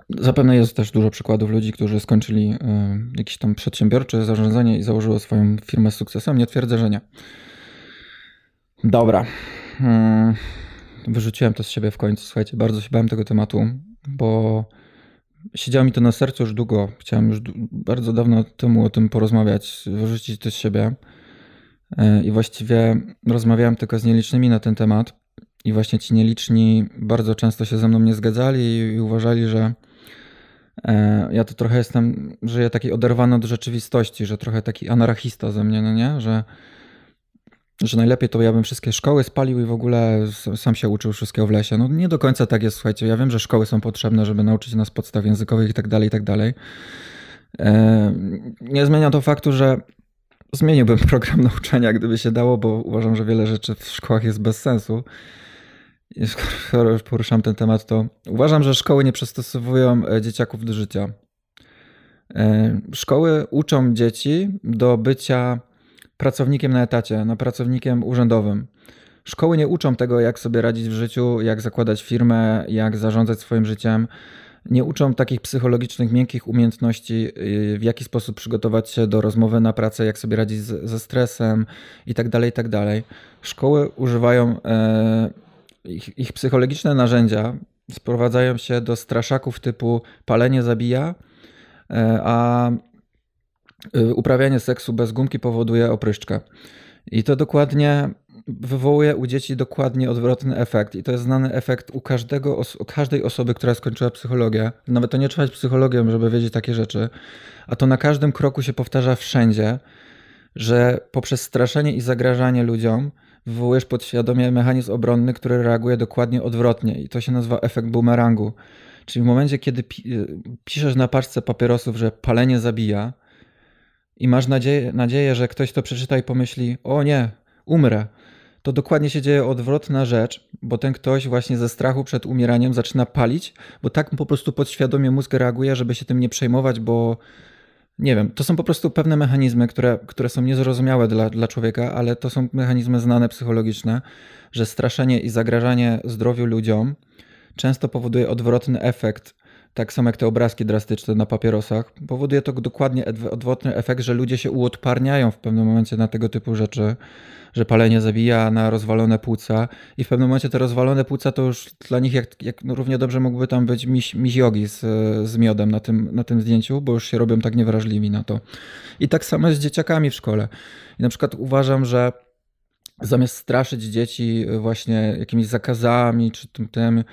Zapewne 0.10 0.56
jest 0.56 0.76
też 0.76 0.92
dużo 0.92 1.10
przykładów 1.10 1.50
ludzi, 1.50 1.72
którzy 1.72 2.00
skończyli 2.00 2.54
y, 2.54 2.58
jakieś 3.18 3.38
tam 3.38 3.56
przedsiębiorcze 3.56 4.26
zarządzanie 4.26 4.78
i 4.78 4.84
założyło 4.84 5.20
swoją 5.20 5.58
firmę 5.66 5.92
z 5.92 5.96
sukcesem. 5.96 6.38
Nie 6.38 6.48
twierdzę, 6.48 6.78
że 6.78 6.90
nie. 6.90 7.02
Dobra. 8.86 9.26
Hmm. 9.78 10.36
Wyrzuciłem 11.08 11.54
to 11.54 11.64
z 11.64 11.70
siebie 11.70 11.92
w 11.92 11.98
końcu. 11.98 12.26
Słuchajcie, 12.26 12.58
bardzo 12.58 12.82
się 12.82 12.90
bałem 12.92 13.10
tego 13.10 13.24
tematu, 13.24 13.66
bo 14.08 14.66
siedziało 15.56 15.86
mi 15.86 15.92
to 15.92 16.02
na 16.02 16.12
sercu 16.12 16.44
już 16.44 16.54
długo. 16.54 16.90
Chciałem 17.00 17.30
już 17.30 17.42
bardzo 17.72 18.14
dawno 18.14 18.44
temu 18.44 18.86
o 18.86 18.90
tym 18.90 19.10
porozmawiać, 19.10 19.84
wyrzucić 19.92 20.42
to 20.42 20.52
z 20.52 20.54
siebie. 20.54 20.96
E, 21.98 22.24
I 22.24 22.32
właściwie 22.32 23.02
rozmawiałem 23.28 23.76
tylko 23.76 24.00
z 24.00 24.06
nielicznymi 24.06 24.50
na 24.50 24.60
ten 24.60 24.76
temat. 24.76 25.14
I 25.66 25.74
właśnie 25.74 26.00
ci 26.00 26.14
nieliczni 26.14 26.86
bardzo 26.98 27.36
często 27.36 27.66
się 27.66 27.78
ze 27.78 27.88
mną 27.88 28.00
nie 28.00 28.16
zgadzali 28.16 28.78
i 28.78 29.00
uważali, 29.00 29.48
że 29.48 29.74
e, 30.84 31.30
ja 31.32 31.44
to 31.44 31.54
trochę 31.54 31.78
jestem, 31.78 32.34
żyję 32.42 32.70
taki 32.70 32.92
oderwany 32.92 33.36
od 33.36 33.44
rzeczywistości, 33.44 34.26
że 34.26 34.38
trochę 34.38 34.62
taki 34.62 34.90
anarchista 34.90 35.52
ze 35.52 35.64
mnie, 35.64 35.82
no 35.82 35.94
nie? 35.94 36.22
Że 36.22 36.44
że 37.84 37.98
najlepiej 37.98 38.30
to 38.30 38.42
ja 38.42 38.54
bym 38.54 38.64
wszystkie 38.64 38.92
szkoły 38.94 39.24
spalił 39.24 39.60
i 39.60 39.66
w 39.66 39.72
ogóle 39.72 40.28
sam 40.56 40.76
się 40.76 40.90
uczył 40.90 41.14
wszystkiego 41.14 41.48
w 41.48 41.52
lesie. 41.52 41.78
No 41.78 41.88
nie 41.88 42.08
do 42.08 42.20
końca 42.20 42.46
tak 42.46 42.64
jest, 42.64 42.78
słuchajcie. 42.78 43.08
Ja 43.08 43.18
wiem, 43.18 43.32
że 43.32 43.40
szkoły 43.40 43.66
są 43.66 43.82
potrzebne, 43.82 44.26
żeby 44.26 44.44
nauczyć 44.44 44.76
nas 44.76 44.90
podstaw 44.90 45.26
językowych 45.26 45.70
i 45.70 45.74
tak 45.74 45.88
dalej, 45.88 46.08
i 46.08 46.12
tak 46.12 46.24
dalej. 46.24 46.54
Nie 48.62 48.86
zmienia 48.86 49.10
to 49.10 49.22
faktu, 49.22 49.52
że 49.52 49.82
zmieniłbym 50.54 50.98
program 51.10 51.42
nauczania, 51.42 51.94
gdyby 51.94 52.18
się 52.18 52.32
dało, 52.32 52.58
bo 52.58 52.70
uważam, 52.70 53.16
że 53.16 53.26
wiele 53.26 53.48
rzeczy 53.48 53.76
w 53.76 53.88
szkołach 53.88 54.24
jest 54.24 54.42
bez 54.42 54.62
sensu. 54.62 55.04
I 56.16 56.28
skoro 56.68 56.92
już 56.92 57.04
poruszam 57.04 57.42
ten 57.42 57.56
temat, 57.56 57.86
to 57.86 58.06
uważam, 58.30 58.64
że 58.64 58.76
szkoły 58.76 59.04
nie 59.04 59.12
przystosowują 59.12 60.08
e, 60.08 60.22
dzieciaków 60.22 60.66
do 60.66 60.74
życia. 60.74 61.10
E, 62.36 62.80
szkoły 62.94 63.48
uczą 63.50 63.94
dzieci 63.94 64.60
do 64.64 64.98
bycia 64.98 65.60
pracownikiem 66.18 66.74
na 66.74 66.84
etacie, 66.84 67.26
na 67.26 67.36
pracownikiem 67.36 68.04
urzędowym. 68.04 68.68
Szkoły 69.24 69.58
nie 69.58 69.68
uczą 69.68 69.96
tego, 69.96 70.20
jak 70.20 70.40
sobie 70.40 70.62
radzić 70.62 70.90
w 70.90 70.92
życiu, 70.92 71.42
jak 71.42 71.62
zakładać 71.62 72.04
firmę, 72.04 72.66
jak 72.68 72.98
zarządzać 72.98 73.40
swoim 73.40 73.66
życiem. 73.66 74.08
Nie 74.66 74.84
uczą 74.84 75.14
takich 75.14 75.42
psychologicznych, 75.42 76.12
miękkich 76.12 76.48
umiejętności, 76.48 77.28
y, 77.74 77.78
w 77.80 77.84
jaki 77.84 78.04
sposób 78.04 78.36
przygotować 78.36 78.90
się 78.90 79.08
do 79.08 79.22
rozmowy 79.22 79.60
na 79.60 79.74
pracę, 79.74 80.06
jak 80.06 80.18
sobie 80.18 80.36
radzić 80.36 80.60
z, 80.60 80.90
ze 80.90 81.00
stresem 81.00 81.66
itd., 82.08 82.30
tak 82.30 82.44
itd. 82.44 82.70
Tak 82.86 83.18
Szkoły 83.42 83.90
używają 83.90 84.62
e, 84.66 85.30
ich, 85.86 86.20
ich 86.20 86.34
psychologiczne 86.34 86.96
narzędzia, 86.96 87.56
sprowadzają 87.92 88.58
się 88.58 88.82
do 88.82 88.96
straszaków 88.96 89.60
typu 89.60 90.02
palenie 90.26 90.64
zabija, 90.64 91.16
e, 91.90 92.20
a 92.24 92.72
uprawianie 94.16 94.60
seksu 94.60 94.94
bez 94.94 95.12
gumki 95.12 95.40
powoduje 95.40 95.92
opryszczkę. 95.92 96.40
I 97.12 97.24
to 97.24 97.36
dokładnie 97.36 98.10
wywołuje 98.48 99.16
u 99.16 99.28
dzieci 99.28 99.56
dokładnie 99.56 100.12
odwrotny 100.12 100.58
efekt. 100.58 100.96
I 100.96 101.04
to 101.04 101.12
jest 101.12 101.24
znany 101.24 101.54
efekt 101.54 101.92
u 101.94 102.02
każdego, 102.02 102.62
u 102.80 102.86
każdej 102.86 103.24
osoby, 103.24 103.54
która 103.54 103.74
skończyła 103.74 104.12
psychologię. 104.12 104.72
Nawet 104.88 105.12
to 105.12 105.18
nie 105.18 105.30
trzeba 105.30 105.48
być 105.48 105.56
psychologiem, 105.56 106.12
żeby 106.12 106.30
wiedzieć 106.30 106.54
takie 106.54 106.74
rzeczy. 106.74 107.10
A 107.68 107.76
to 107.76 107.88
na 107.88 107.98
każdym 107.98 108.32
kroku 108.32 108.62
się 108.62 108.74
powtarza 108.74 109.16
wszędzie, 109.16 109.80
że 110.56 111.00
poprzez 111.12 111.42
straszenie 111.42 111.94
i 111.94 112.02
zagrażanie 112.02 112.64
ludziom 112.64 113.12
wywołujesz 113.46 113.86
podświadomie 113.86 114.52
mechanizm 114.52 114.92
obronny, 114.92 115.34
który 115.34 115.64
reaguje 115.64 115.98
dokładnie 115.98 116.44
odwrotnie. 116.44 117.02
I 117.02 117.10
to 117.10 117.22
się 117.22 117.32
nazywa 117.32 117.60
efekt 117.60 117.88
bumerangu. 117.88 118.54
Czyli 119.06 119.24
w 119.24 119.26
momencie, 119.26 119.60
kiedy 119.60 119.84
y, 120.06 120.28
piszesz 120.64 120.96
na 120.96 121.08
paczce 121.08 121.42
papierosów, 121.42 121.96
że 121.96 122.12
palenie 122.12 122.60
zabija, 122.60 123.14
i 124.18 124.28
masz 124.28 124.48
nadzieję, 124.48 124.94
nadzieję, 124.94 125.36
że 125.36 125.48
ktoś 125.48 125.72
to 125.72 125.82
przeczyta 125.82 126.18
i 126.18 126.24
pomyśli: 126.24 126.78
O 126.84 127.04
nie, 127.04 127.30
umrę. 127.66 128.06
To 128.62 128.74
dokładnie 128.74 129.10
się 129.10 129.22
dzieje 129.22 129.46
odwrotna 129.46 130.06
rzecz, 130.06 130.50
bo 130.62 130.78
ten 130.78 130.94
ktoś 130.94 131.28
właśnie 131.28 131.58
ze 131.58 131.70
strachu 131.70 132.04
przed 132.04 132.26
umieraniem 132.26 132.74
zaczyna 132.74 133.06
palić, 133.06 133.54
bo 133.82 133.90
tak 133.90 134.10
po 134.10 134.26
prostu 134.26 134.54
podświadomie 134.54 135.12
mózg 135.12 135.34
reaguje, 135.34 135.76
żeby 135.76 135.96
się 135.96 136.06
tym 136.06 136.20
nie 136.20 136.30
przejmować, 136.30 136.80
bo 136.80 137.18
nie 138.00 138.16
wiem, 138.16 138.32
to 138.32 138.44
są 138.44 138.56
po 138.56 138.64
prostu 138.64 138.90
pewne 138.90 139.18
mechanizmy, 139.18 139.68
które, 139.68 140.00
które 140.08 140.30
są 140.30 140.42
niezrozumiałe 140.42 141.08
dla, 141.08 141.30
dla 141.30 141.48
człowieka, 141.48 141.94
ale 141.94 142.16
to 142.16 142.30
są 142.30 142.48
mechanizmy 142.54 143.00
znane 143.00 143.30
psychologiczne, 143.30 144.02
że 144.52 144.66
straszenie 144.66 145.20
i 145.20 145.30
zagrażanie 145.30 146.00
zdrowiu 146.04 146.46
ludziom 146.46 146.96
często 147.56 147.88
powoduje 147.88 148.30
odwrotny 148.30 148.82
efekt 148.82 149.36
tak 149.76 149.94
samo 149.94 150.10
jak 150.10 150.18
te 150.18 150.28
obrazki 150.28 150.66
drastyczne 150.66 151.16
na 151.16 151.26
papierosach, 151.26 151.92
powoduje 152.08 152.42
to 152.42 152.54
dokładnie 152.54 153.06
odwrotny 153.32 153.76
efekt, 153.76 154.02
że 154.02 154.14
ludzie 154.14 154.38
się 154.38 154.52
uodparniają 154.52 155.32
w 155.32 155.38
pewnym 155.38 155.66
momencie 155.66 155.98
na 155.98 156.08
tego 156.08 156.30
typu 156.30 156.56
rzeczy, 156.56 156.96
że 157.54 157.66
palenie 157.66 158.02
zabija 158.02 158.52
na 158.52 158.70
rozwalone 158.70 159.20
płuca 159.20 159.68
i 159.98 160.04
w 160.04 160.08
pewnym 160.08 160.30
momencie 160.30 160.50
te 160.50 160.58
rozwalone 160.58 161.06
płuca 161.06 161.32
to 161.32 161.42
już 161.42 161.70
dla 161.90 162.00
nich 162.00 162.14
jak, 162.14 162.44
jak 162.44 162.64
no 162.64 162.76
równie 162.76 162.98
dobrze 162.98 163.20
mógłby 163.20 163.48
tam 163.48 163.66
być 163.66 163.86
miś, 163.86 164.16
miś 164.16 164.36
jogi 164.36 164.68
z, 164.68 164.80
z 165.30 165.38
miodem 165.38 165.72
na 165.72 165.80
tym, 165.80 166.10
na 166.12 166.24
tym 166.24 166.42
zdjęciu, 166.42 166.82
bo 166.82 166.94
już 166.94 167.06
się 167.06 167.18
robią 167.18 167.40
tak 167.40 167.56
niewrażliwi 167.56 168.10
na 168.10 168.24
to. 168.24 168.40
I 169.00 169.10
tak 169.10 169.26
samo 169.26 169.52
z 169.52 169.60
dzieciakami 169.60 170.10
w 170.10 170.14
szkole. 170.14 170.48
I 171.00 171.04
na 171.04 171.10
przykład 171.10 171.36
uważam, 171.36 171.86
że 171.86 172.12
zamiast 173.02 173.36
straszyć 173.38 173.84
dzieci 173.84 174.46
właśnie 174.60 175.16
jakimiś 175.20 175.46
zakazami 175.46 176.32
czy 176.32 176.48
tym, 176.48 176.68
tym 176.68 177.04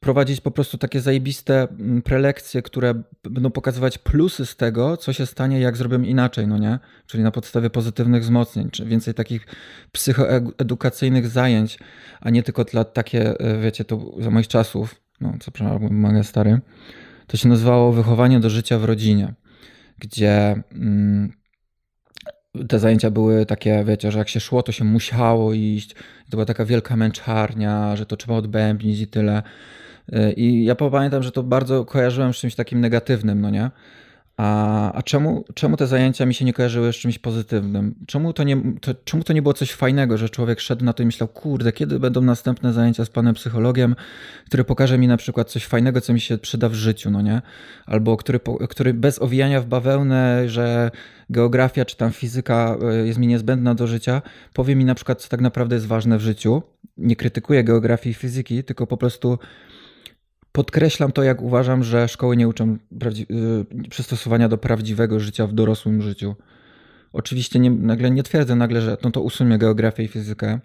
prowadzić 0.00 0.40
po 0.40 0.50
prostu 0.50 0.78
takie 0.78 1.00
zajebiste 1.00 1.68
mm, 1.68 2.02
prelekcje, 2.02 2.62
które 2.62 3.02
będą 3.22 3.50
pokazywać 3.50 3.98
plusy 3.98 4.46
z 4.46 4.56
tego, 4.56 4.96
co 4.96 5.12
się 5.12 5.26
stanie, 5.26 5.60
jak 5.60 5.76
zrobimy 5.76 6.06
inaczej, 6.06 6.46
no 6.46 6.58
nie? 6.58 6.78
Czyli 7.06 7.22
na 7.22 7.30
podstawie 7.30 7.70
pozytywnych 7.70 8.22
wzmocnień, 8.22 8.70
czy 8.70 8.84
więcej 8.84 9.14
takich 9.14 9.46
psychoedukacyjnych 9.92 11.28
zajęć, 11.28 11.78
a 12.20 12.30
nie 12.30 12.42
tylko 12.42 12.64
dla 12.64 12.84
takie, 12.84 13.40
e, 13.40 13.60
wiecie, 13.60 13.84
to 13.84 14.14
za 14.18 14.30
moich 14.30 14.48
czasów, 14.48 14.94
no 15.20 15.32
co 15.40 15.50
przepraszam, 15.50 15.88
mega 15.90 16.22
stary, 16.22 16.60
to 17.26 17.36
się 17.36 17.48
nazywało 17.48 17.92
wychowanie 17.92 18.40
do 18.40 18.50
życia 18.50 18.78
w 18.78 18.84
rodzinie, 18.84 19.34
gdzie 19.98 20.62
mm, 20.72 21.32
te 22.68 22.78
zajęcia 22.78 23.10
były 23.10 23.46
takie, 23.46 23.84
wiecie, 23.84 24.12
że 24.12 24.18
jak 24.18 24.28
się 24.28 24.40
szło, 24.40 24.62
to 24.62 24.72
się 24.72 24.84
musiało 24.84 25.52
iść. 25.52 25.94
To 25.94 26.30
była 26.30 26.44
taka 26.44 26.64
wielka 26.64 26.96
męczarnia, 26.96 27.96
że 27.96 28.06
to 28.06 28.16
trzeba 28.16 28.34
odbębnić 28.34 29.00
i 29.00 29.06
tyle. 29.06 29.42
I 30.36 30.64
ja 30.64 30.74
pamiętam, 30.74 31.22
że 31.22 31.32
to 31.32 31.42
bardzo 31.42 31.84
kojarzyłem 31.84 32.34
z 32.34 32.36
czymś 32.36 32.54
takim 32.54 32.80
negatywnym, 32.80 33.40
no 33.40 33.50
nie? 33.50 33.70
A, 34.40 34.92
a 34.92 35.02
czemu, 35.02 35.44
czemu 35.54 35.76
te 35.76 35.86
zajęcia 35.86 36.26
mi 36.26 36.34
się 36.34 36.44
nie 36.44 36.52
kojarzyły 36.52 36.92
z 36.92 36.96
czymś 36.96 37.18
pozytywnym? 37.18 37.94
Czemu 38.06 38.32
to, 38.32 38.44
nie, 38.44 38.56
to, 38.80 38.94
czemu 39.04 39.24
to 39.24 39.32
nie 39.32 39.42
było 39.42 39.54
coś 39.54 39.72
fajnego, 39.72 40.18
że 40.18 40.28
człowiek 40.28 40.60
szedł 40.60 40.84
na 40.84 40.92
to 40.92 41.02
i 41.02 41.06
myślał, 41.06 41.28
kurde, 41.28 41.72
kiedy 41.72 41.98
będą 41.98 42.20
następne 42.20 42.72
zajęcia 42.72 43.04
z 43.04 43.10
panem 43.10 43.34
psychologiem, 43.34 43.96
który 44.46 44.64
pokaże 44.64 44.98
mi 44.98 45.08
na 45.08 45.16
przykład 45.16 45.50
coś 45.50 45.66
fajnego, 45.66 46.00
co 46.00 46.12
mi 46.12 46.20
się 46.20 46.38
przyda 46.38 46.68
w 46.68 46.74
życiu, 46.74 47.10
no 47.10 47.22
nie? 47.22 47.42
Albo 47.86 48.16
który, 48.16 48.40
który 48.68 48.94
bez 48.94 49.22
owijania 49.22 49.60
w 49.60 49.66
bawełnę, 49.66 50.48
że 50.48 50.90
geografia 51.30 51.84
czy 51.84 51.96
tam 51.96 52.12
fizyka 52.12 52.76
e, 52.82 53.06
jest 53.06 53.18
mi 53.18 53.26
niezbędna 53.26 53.74
do 53.74 53.86
życia, 53.86 54.22
powie 54.54 54.76
mi 54.76 54.84
na 54.84 54.94
przykład, 54.94 55.22
co 55.22 55.28
tak 55.28 55.40
naprawdę 55.40 55.74
jest 55.76 55.86
ważne 55.86 56.18
w 56.18 56.22
życiu. 56.22 56.62
Nie 56.98 57.16
krytykuję 57.16 57.64
geografii 57.64 58.10
i 58.10 58.14
fizyki, 58.14 58.64
tylko 58.64 58.86
po 58.86 58.96
prostu 58.96 59.38
Podkreślam 60.52 61.12
to, 61.12 61.22
jak 61.22 61.42
uważam, 61.42 61.84
że 61.84 62.08
szkoły 62.08 62.36
nie 62.36 62.48
uczą 62.48 62.78
y, 63.30 63.88
przystosowania 63.90 64.48
do 64.48 64.58
prawdziwego 64.58 65.20
życia 65.20 65.46
w 65.46 65.52
dorosłym 65.52 66.02
życiu. 66.02 66.36
Oczywiście 67.12 67.58
nie, 67.58 67.70
nagle 67.70 68.10
nie 68.10 68.22
twierdzę 68.22 68.56
nagle, 68.56 68.80
że 68.80 68.96
no 69.04 69.10
to 69.10 69.20
usunie 69.22 69.58
geografię 69.58 70.02
i 70.02 70.08
fizykę. 70.08 70.60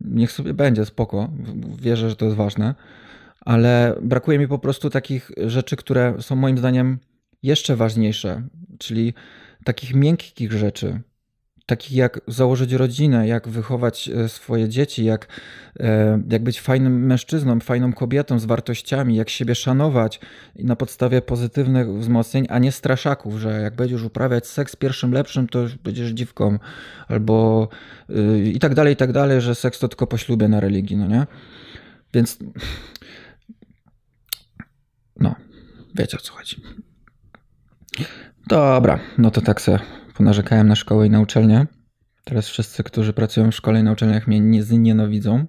Niech 0.00 0.32
sobie 0.32 0.54
będzie, 0.54 0.84
spoko. 0.84 1.30
Wierzę, 1.80 2.10
że 2.10 2.16
to 2.16 2.24
jest 2.24 2.36
ważne. 2.36 2.74
Ale 3.40 3.96
brakuje 4.02 4.38
mi 4.38 4.48
po 4.48 4.58
prostu 4.58 4.90
takich 4.90 5.30
rzeczy, 5.46 5.76
które 5.76 6.14
są 6.20 6.36
moim 6.36 6.58
zdaniem 6.58 6.98
jeszcze 7.42 7.76
ważniejsze, 7.76 8.42
czyli 8.78 9.14
takich 9.64 9.94
miękkich 9.94 10.52
rzeczy, 10.52 11.00
takich 11.66 11.92
jak 11.92 12.20
założyć 12.26 12.72
rodzinę, 12.72 13.28
jak 13.28 13.48
wychować 13.48 14.08
e, 14.08 14.28
swoje 14.28 14.68
dzieci, 14.68 15.04
jak, 15.04 15.28
e, 15.80 16.22
jak 16.30 16.42
być 16.42 16.60
fajnym 16.60 17.06
mężczyzną, 17.06 17.60
fajną 17.60 17.92
kobietą 17.92 18.38
z 18.38 18.44
wartościami, 18.44 19.16
jak 19.16 19.30
siebie 19.30 19.54
szanować 19.54 20.20
na 20.58 20.76
podstawie 20.76 21.22
pozytywnych 21.22 21.94
wzmocnień, 21.94 22.46
a 22.50 22.58
nie 22.58 22.72
straszaków, 22.72 23.38
że 23.38 23.60
jak 23.60 23.76
będziesz 23.76 24.02
uprawiać 24.02 24.46
seks 24.46 24.76
pierwszym 24.76 25.12
lepszym, 25.12 25.48
to 25.48 25.66
będziesz 25.84 26.10
dziwką, 26.10 26.58
albo 27.08 27.68
yy, 28.08 28.48
i 28.48 28.58
tak 28.58 28.74
dalej, 28.74 28.94
i 28.94 28.96
tak 28.96 29.12
dalej, 29.12 29.40
że 29.40 29.54
seks 29.54 29.78
to 29.78 29.88
tylko 29.88 30.06
po 30.06 30.18
ślubie 30.18 30.48
na 30.48 30.60
religii, 30.60 30.96
no 30.96 31.06
nie? 31.06 31.26
Więc 32.14 32.38
no, 35.20 35.34
wiecie 35.94 36.16
o 36.16 36.20
co 36.20 36.32
chodzi. 36.32 36.62
Dobra, 38.46 38.98
no 39.18 39.30
to 39.30 39.40
tak 39.40 39.60
se 39.60 39.78
ponarzekałem 40.14 40.68
na 40.68 40.76
szkołę 40.76 41.06
i 41.06 41.10
na 41.10 41.20
uczelnię. 41.20 41.66
Teraz 42.24 42.48
wszyscy, 42.48 42.82
którzy 42.82 43.12
pracują 43.12 43.50
w 43.50 43.54
szkole 43.54 43.80
i 43.80 43.82
na 43.82 43.92
uczelniach 43.92 44.26
mnie 44.26 44.40
nie 44.40 44.62
nienawidzą. 44.78 45.46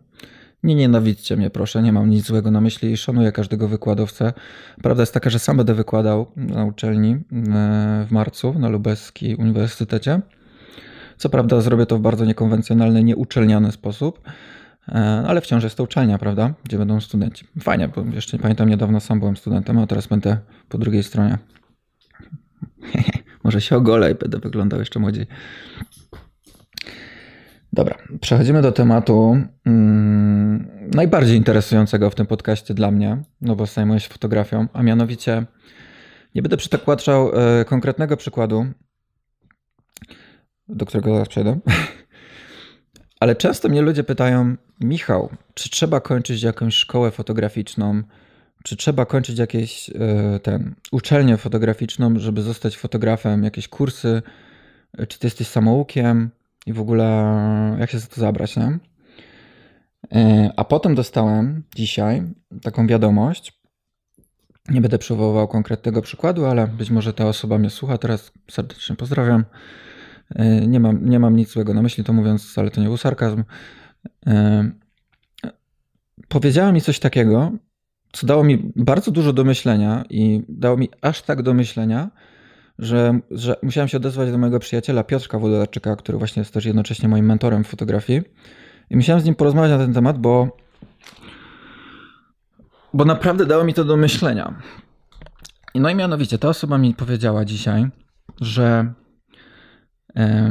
Nie 0.63 0.75
nienawidźcie 0.75 1.37
mnie, 1.37 1.49
proszę, 1.49 1.81
nie 1.81 1.93
mam 1.93 2.09
nic 2.09 2.25
złego 2.25 2.51
na 2.51 2.61
myśli 2.61 2.91
i 2.91 2.97
szanuję 2.97 3.31
każdego 3.31 3.67
wykładowcę. 3.67 4.33
Prawda 4.81 5.01
jest 5.01 5.13
taka, 5.13 5.29
że 5.29 5.39
sam 5.39 5.57
będę 5.57 5.73
wykładał 5.73 6.31
na 6.35 6.65
uczelni 6.65 7.11
e, 7.11 7.17
w 8.07 8.11
marcu 8.11 8.59
na 8.59 8.69
Lubelski 8.69 9.35
Uniwersytecie. 9.35 10.21
Co 11.17 11.29
prawda 11.29 11.61
zrobię 11.61 11.85
to 11.85 11.97
w 11.97 12.01
bardzo 12.01 12.25
niekonwencjonalny, 12.25 13.03
nieuczelniany 13.03 13.71
sposób, 13.71 14.21
e, 14.89 14.93
ale 15.27 15.41
wciąż 15.41 15.63
jest 15.63 15.77
to 15.77 15.83
uczelnia, 15.83 16.17
prawda? 16.17 16.53
Gdzie 16.63 16.77
będą 16.77 17.01
studenci. 17.01 17.47
Fajnie, 17.59 17.87
bo 17.87 18.03
jeszcze 18.13 18.39
pamiętam, 18.39 18.69
niedawno 18.69 18.99
sam 18.99 19.19
byłem 19.19 19.37
studentem, 19.37 19.79
a 19.79 19.87
teraz 19.87 20.07
będę 20.07 20.37
po 20.69 20.77
drugiej 20.77 21.03
stronie. 21.03 21.37
Może 23.45 23.61
się 23.61 23.75
ogolę 23.75 24.11
i 24.11 24.15
będę 24.15 24.39
wyglądał 24.39 24.79
jeszcze 24.79 24.99
młodziej. 24.99 25.27
Dobra, 27.73 27.97
przechodzimy 28.21 28.61
do 28.61 28.71
tematu 28.71 29.37
mm, 29.65 30.89
najbardziej 30.95 31.37
interesującego 31.37 32.09
w 32.09 32.15
tym 32.15 32.25
podcaście 32.25 32.73
dla 32.73 32.91
mnie, 32.91 33.23
no 33.41 33.55
bo 33.55 33.65
zajmuję 33.65 33.99
się 33.99 34.09
fotografią, 34.09 34.67
a 34.73 34.83
mianowicie 34.83 35.45
nie 36.35 36.41
będę 36.41 36.57
przytakwłaczał 36.57 37.31
y, 37.61 37.65
konkretnego 37.65 38.17
przykładu, 38.17 38.65
do 40.67 40.85
którego 40.85 41.13
zaraz 41.13 41.27
przejdę, 41.27 41.59
Ale 43.19 43.35
często 43.35 43.69
mnie 43.69 43.81
ludzie 43.81 44.03
pytają, 44.03 44.55
Michał, 44.81 45.29
czy 45.53 45.69
trzeba 45.69 45.99
kończyć 45.99 46.43
jakąś 46.43 46.75
szkołę 46.75 47.11
fotograficzną, 47.11 48.03
czy 48.65 48.75
trzeba 48.75 49.05
kończyć 49.05 49.39
jakieś 49.39 49.89
e, 49.89 50.39
ten, 50.39 50.75
uczelnię 50.91 51.37
fotograficzną, 51.37 52.19
żeby 52.19 52.41
zostać 52.41 52.77
fotografem, 52.77 53.43
jakieś 53.43 53.67
kursy, 53.67 54.21
czy 55.07 55.19
ty 55.19 55.27
jesteś 55.27 55.47
samoukiem 55.47 56.29
i 56.65 56.73
w 56.73 56.79
ogóle 56.79 57.05
jak 57.79 57.91
się 57.91 57.99
za 57.99 58.07
to 58.07 58.21
zabrać, 58.21 58.57
nie? 58.57 58.79
E, 60.15 60.51
a 60.55 60.63
potem 60.63 60.95
dostałem 60.95 61.63
dzisiaj 61.75 62.23
taką 62.61 62.87
wiadomość. 62.87 63.61
Nie 64.69 64.81
będę 64.81 64.97
przywoływał 64.97 65.47
konkretnego 65.47 66.01
przykładu, 66.01 66.45
ale 66.45 66.67
być 66.67 66.89
może 66.89 67.13
ta 67.13 67.25
osoba 67.25 67.57
mnie 67.57 67.69
słucha. 67.69 67.97
Teraz 67.97 68.31
serdecznie 68.51 68.95
pozdrawiam. 68.95 69.45
E, 70.35 70.67
nie 70.67 70.79
mam, 70.79 71.09
nie 71.09 71.19
mam 71.19 71.35
nic 71.35 71.49
złego 71.49 71.73
na 71.73 71.81
myśli, 71.81 72.03
to 72.03 72.13
mówiąc, 72.13 72.57
ale 72.57 72.71
to 72.71 72.81
nie 72.81 72.87
był 72.87 72.97
sarkazm. 72.97 73.43
E, 74.27 74.71
powiedziała 76.27 76.71
mi 76.71 76.81
coś 76.81 76.99
takiego, 76.99 77.51
co 78.15 78.27
dało 78.27 78.43
mi 78.43 78.71
bardzo 78.75 79.11
dużo 79.11 79.33
do 79.33 79.43
myślenia 79.43 80.03
i 80.09 80.43
dało 80.49 80.77
mi 80.77 80.89
aż 81.01 81.21
tak 81.21 81.41
do 81.41 81.53
myślenia, 81.53 82.09
że, 82.79 83.19
że 83.31 83.55
musiałem 83.63 83.87
się 83.87 83.97
odezwać 83.97 84.31
do 84.31 84.37
mojego 84.37 84.59
przyjaciela 84.59 85.03
Piotrka 85.03 85.39
Włodarczyka, 85.39 85.95
który 85.95 86.17
właśnie 86.17 86.41
jest 86.41 86.53
też 86.53 86.65
jednocześnie 86.65 87.09
moim 87.09 87.25
mentorem 87.25 87.63
w 87.63 87.67
fotografii. 87.67 88.21
I 88.89 88.95
musiałem 88.95 89.21
z 89.21 89.25
nim 89.25 89.35
porozmawiać 89.35 89.71
na 89.71 89.77
ten 89.77 89.93
temat, 89.93 90.17
bo, 90.17 90.57
bo 92.93 93.05
naprawdę 93.05 93.45
dało 93.45 93.63
mi 93.63 93.73
to 93.73 93.83
do 93.83 93.97
myślenia. 93.97 94.61
No 95.75 95.89
i 95.89 95.95
mianowicie 95.95 96.37
ta 96.37 96.49
osoba 96.49 96.77
mi 96.77 96.93
powiedziała 96.93 97.45
dzisiaj, 97.45 97.87
że 98.41 98.93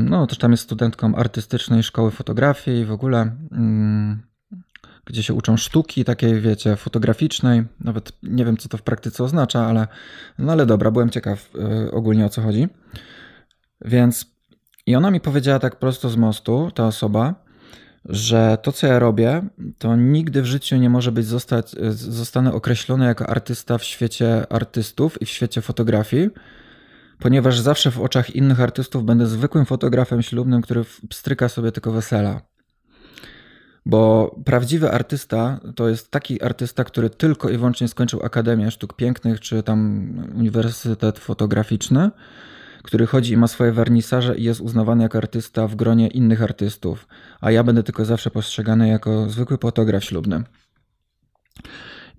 no 0.00 0.26
też 0.26 0.38
tam 0.38 0.50
jest 0.50 0.62
studentką 0.62 1.14
artystycznej 1.14 1.82
szkoły 1.82 2.10
fotografii 2.10 2.80
i 2.80 2.84
w 2.84 2.92
ogóle 2.92 3.36
mm, 3.52 4.22
gdzie 5.06 5.22
się 5.22 5.34
uczą 5.34 5.56
sztuki 5.56 6.04
takiej, 6.04 6.40
wiecie, 6.40 6.76
fotograficznej. 6.76 7.64
Nawet 7.80 8.12
nie 8.22 8.44
wiem, 8.44 8.56
co 8.56 8.68
to 8.68 8.76
w 8.78 8.82
praktyce 8.82 9.24
oznacza, 9.24 9.66
ale 9.66 9.88
no 10.38 10.52
ale 10.52 10.66
dobra, 10.66 10.90
byłem 10.90 11.10
ciekaw 11.10 11.50
y, 11.86 11.90
ogólnie 11.90 12.26
o 12.26 12.28
co 12.28 12.42
chodzi. 12.42 12.68
Więc 13.84 14.34
i 14.86 14.96
ona 14.96 15.10
mi 15.10 15.20
powiedziała 15.20 15.58
tak 15.58 15.76
prosto 15.76 16.10
z 16.10 16.16
mostu, 16.16 16.70
ta 16.74 16.86
osoba, 16.86 17.44
że 18.04 18.58
to, 18.62 18.72
co 18.72 18.86
ja 18.86 18.98
robię, 18.98 19.42
to 19.78 19.96
nigdy 19.96 20.42
w 20.42 20.46
życiu 20.46 20.76
nie 20.76 20.90
może 20.90 21.12
być 21.12 21.26
zostać, 21.26 21.70
zostanę 21.90 22.52
określony 22.52 23.04
jako 23.04 23.26
artysta 23.26 23.78
w 23.78 23.84
świecie 23.84 24.52
artystów 24.52 25.22
i 25.22 25.26
w 25.26 25.30
świecie 25.30 25.60
fotografii, 25.60 26.30
ponieważ 27.18 27.60
zawsze 27.60 27.90
w 27.90 28.00
oczach 28.00 28.36
innych 28.36 28.60
artystów 28.60 29.04
będę 29.04 29.26
zwykłym 29.26 29.66
fotografem 29.66 30.22
ślubnym, 30.22 30.62
który 30.62 30.84
stryka 31.12 31.48
sobie 31.48 31.72
tylko 31.72 31.92
wesela. 31.92 32.40
Bo 33.86 34.34
prawdziwy 34.44 34.90
artysta 34.90 35.60
to 35.76 35.88
jest 35.88 36.10
taki 36.10 36.42
artysta, 36.42 36.84
który 36.84 37.10
tylko 37.10 37.50
i 37.50 37.56
wyłącznie 37.56 37.88
skończył 37.88 38.22
Akademię 38.22 38.70
Sztuk 38.70 38.96
Pięknych 38.96 39.40
czy 39.40 39.62
tam 39.62 40.08
Uniwersytet 40.34 41.18
Fotograficzny, 41.18 42.10
który 42.82 43.06
chodzi 43.06 43.32
i 43.32 43.36
ma 43.36 43.46
swoje 43.46 43.72
wernisaże 43.72 44.36
i 44.36 44.42
jest 44.42 44.60
uznawany 44.60 45.02
jako 45.02 45.18
artysta 45.18 45.68
w 45.68 45.76
gronie 45.76 46.08
innych 46.08 46.42
artystów, 46.42 47.08
a 47.40 47.50
ja 47.50 47.64
będę 47.64 47.82
tylko 47.82 48.04
zawsze 48.04 48.30
postrzegany 48.30 48.88
jako 48.88 49.30
zwykły 49.30 49.58
fotograf 49.58 50.04
ślubny. 50.04 50.42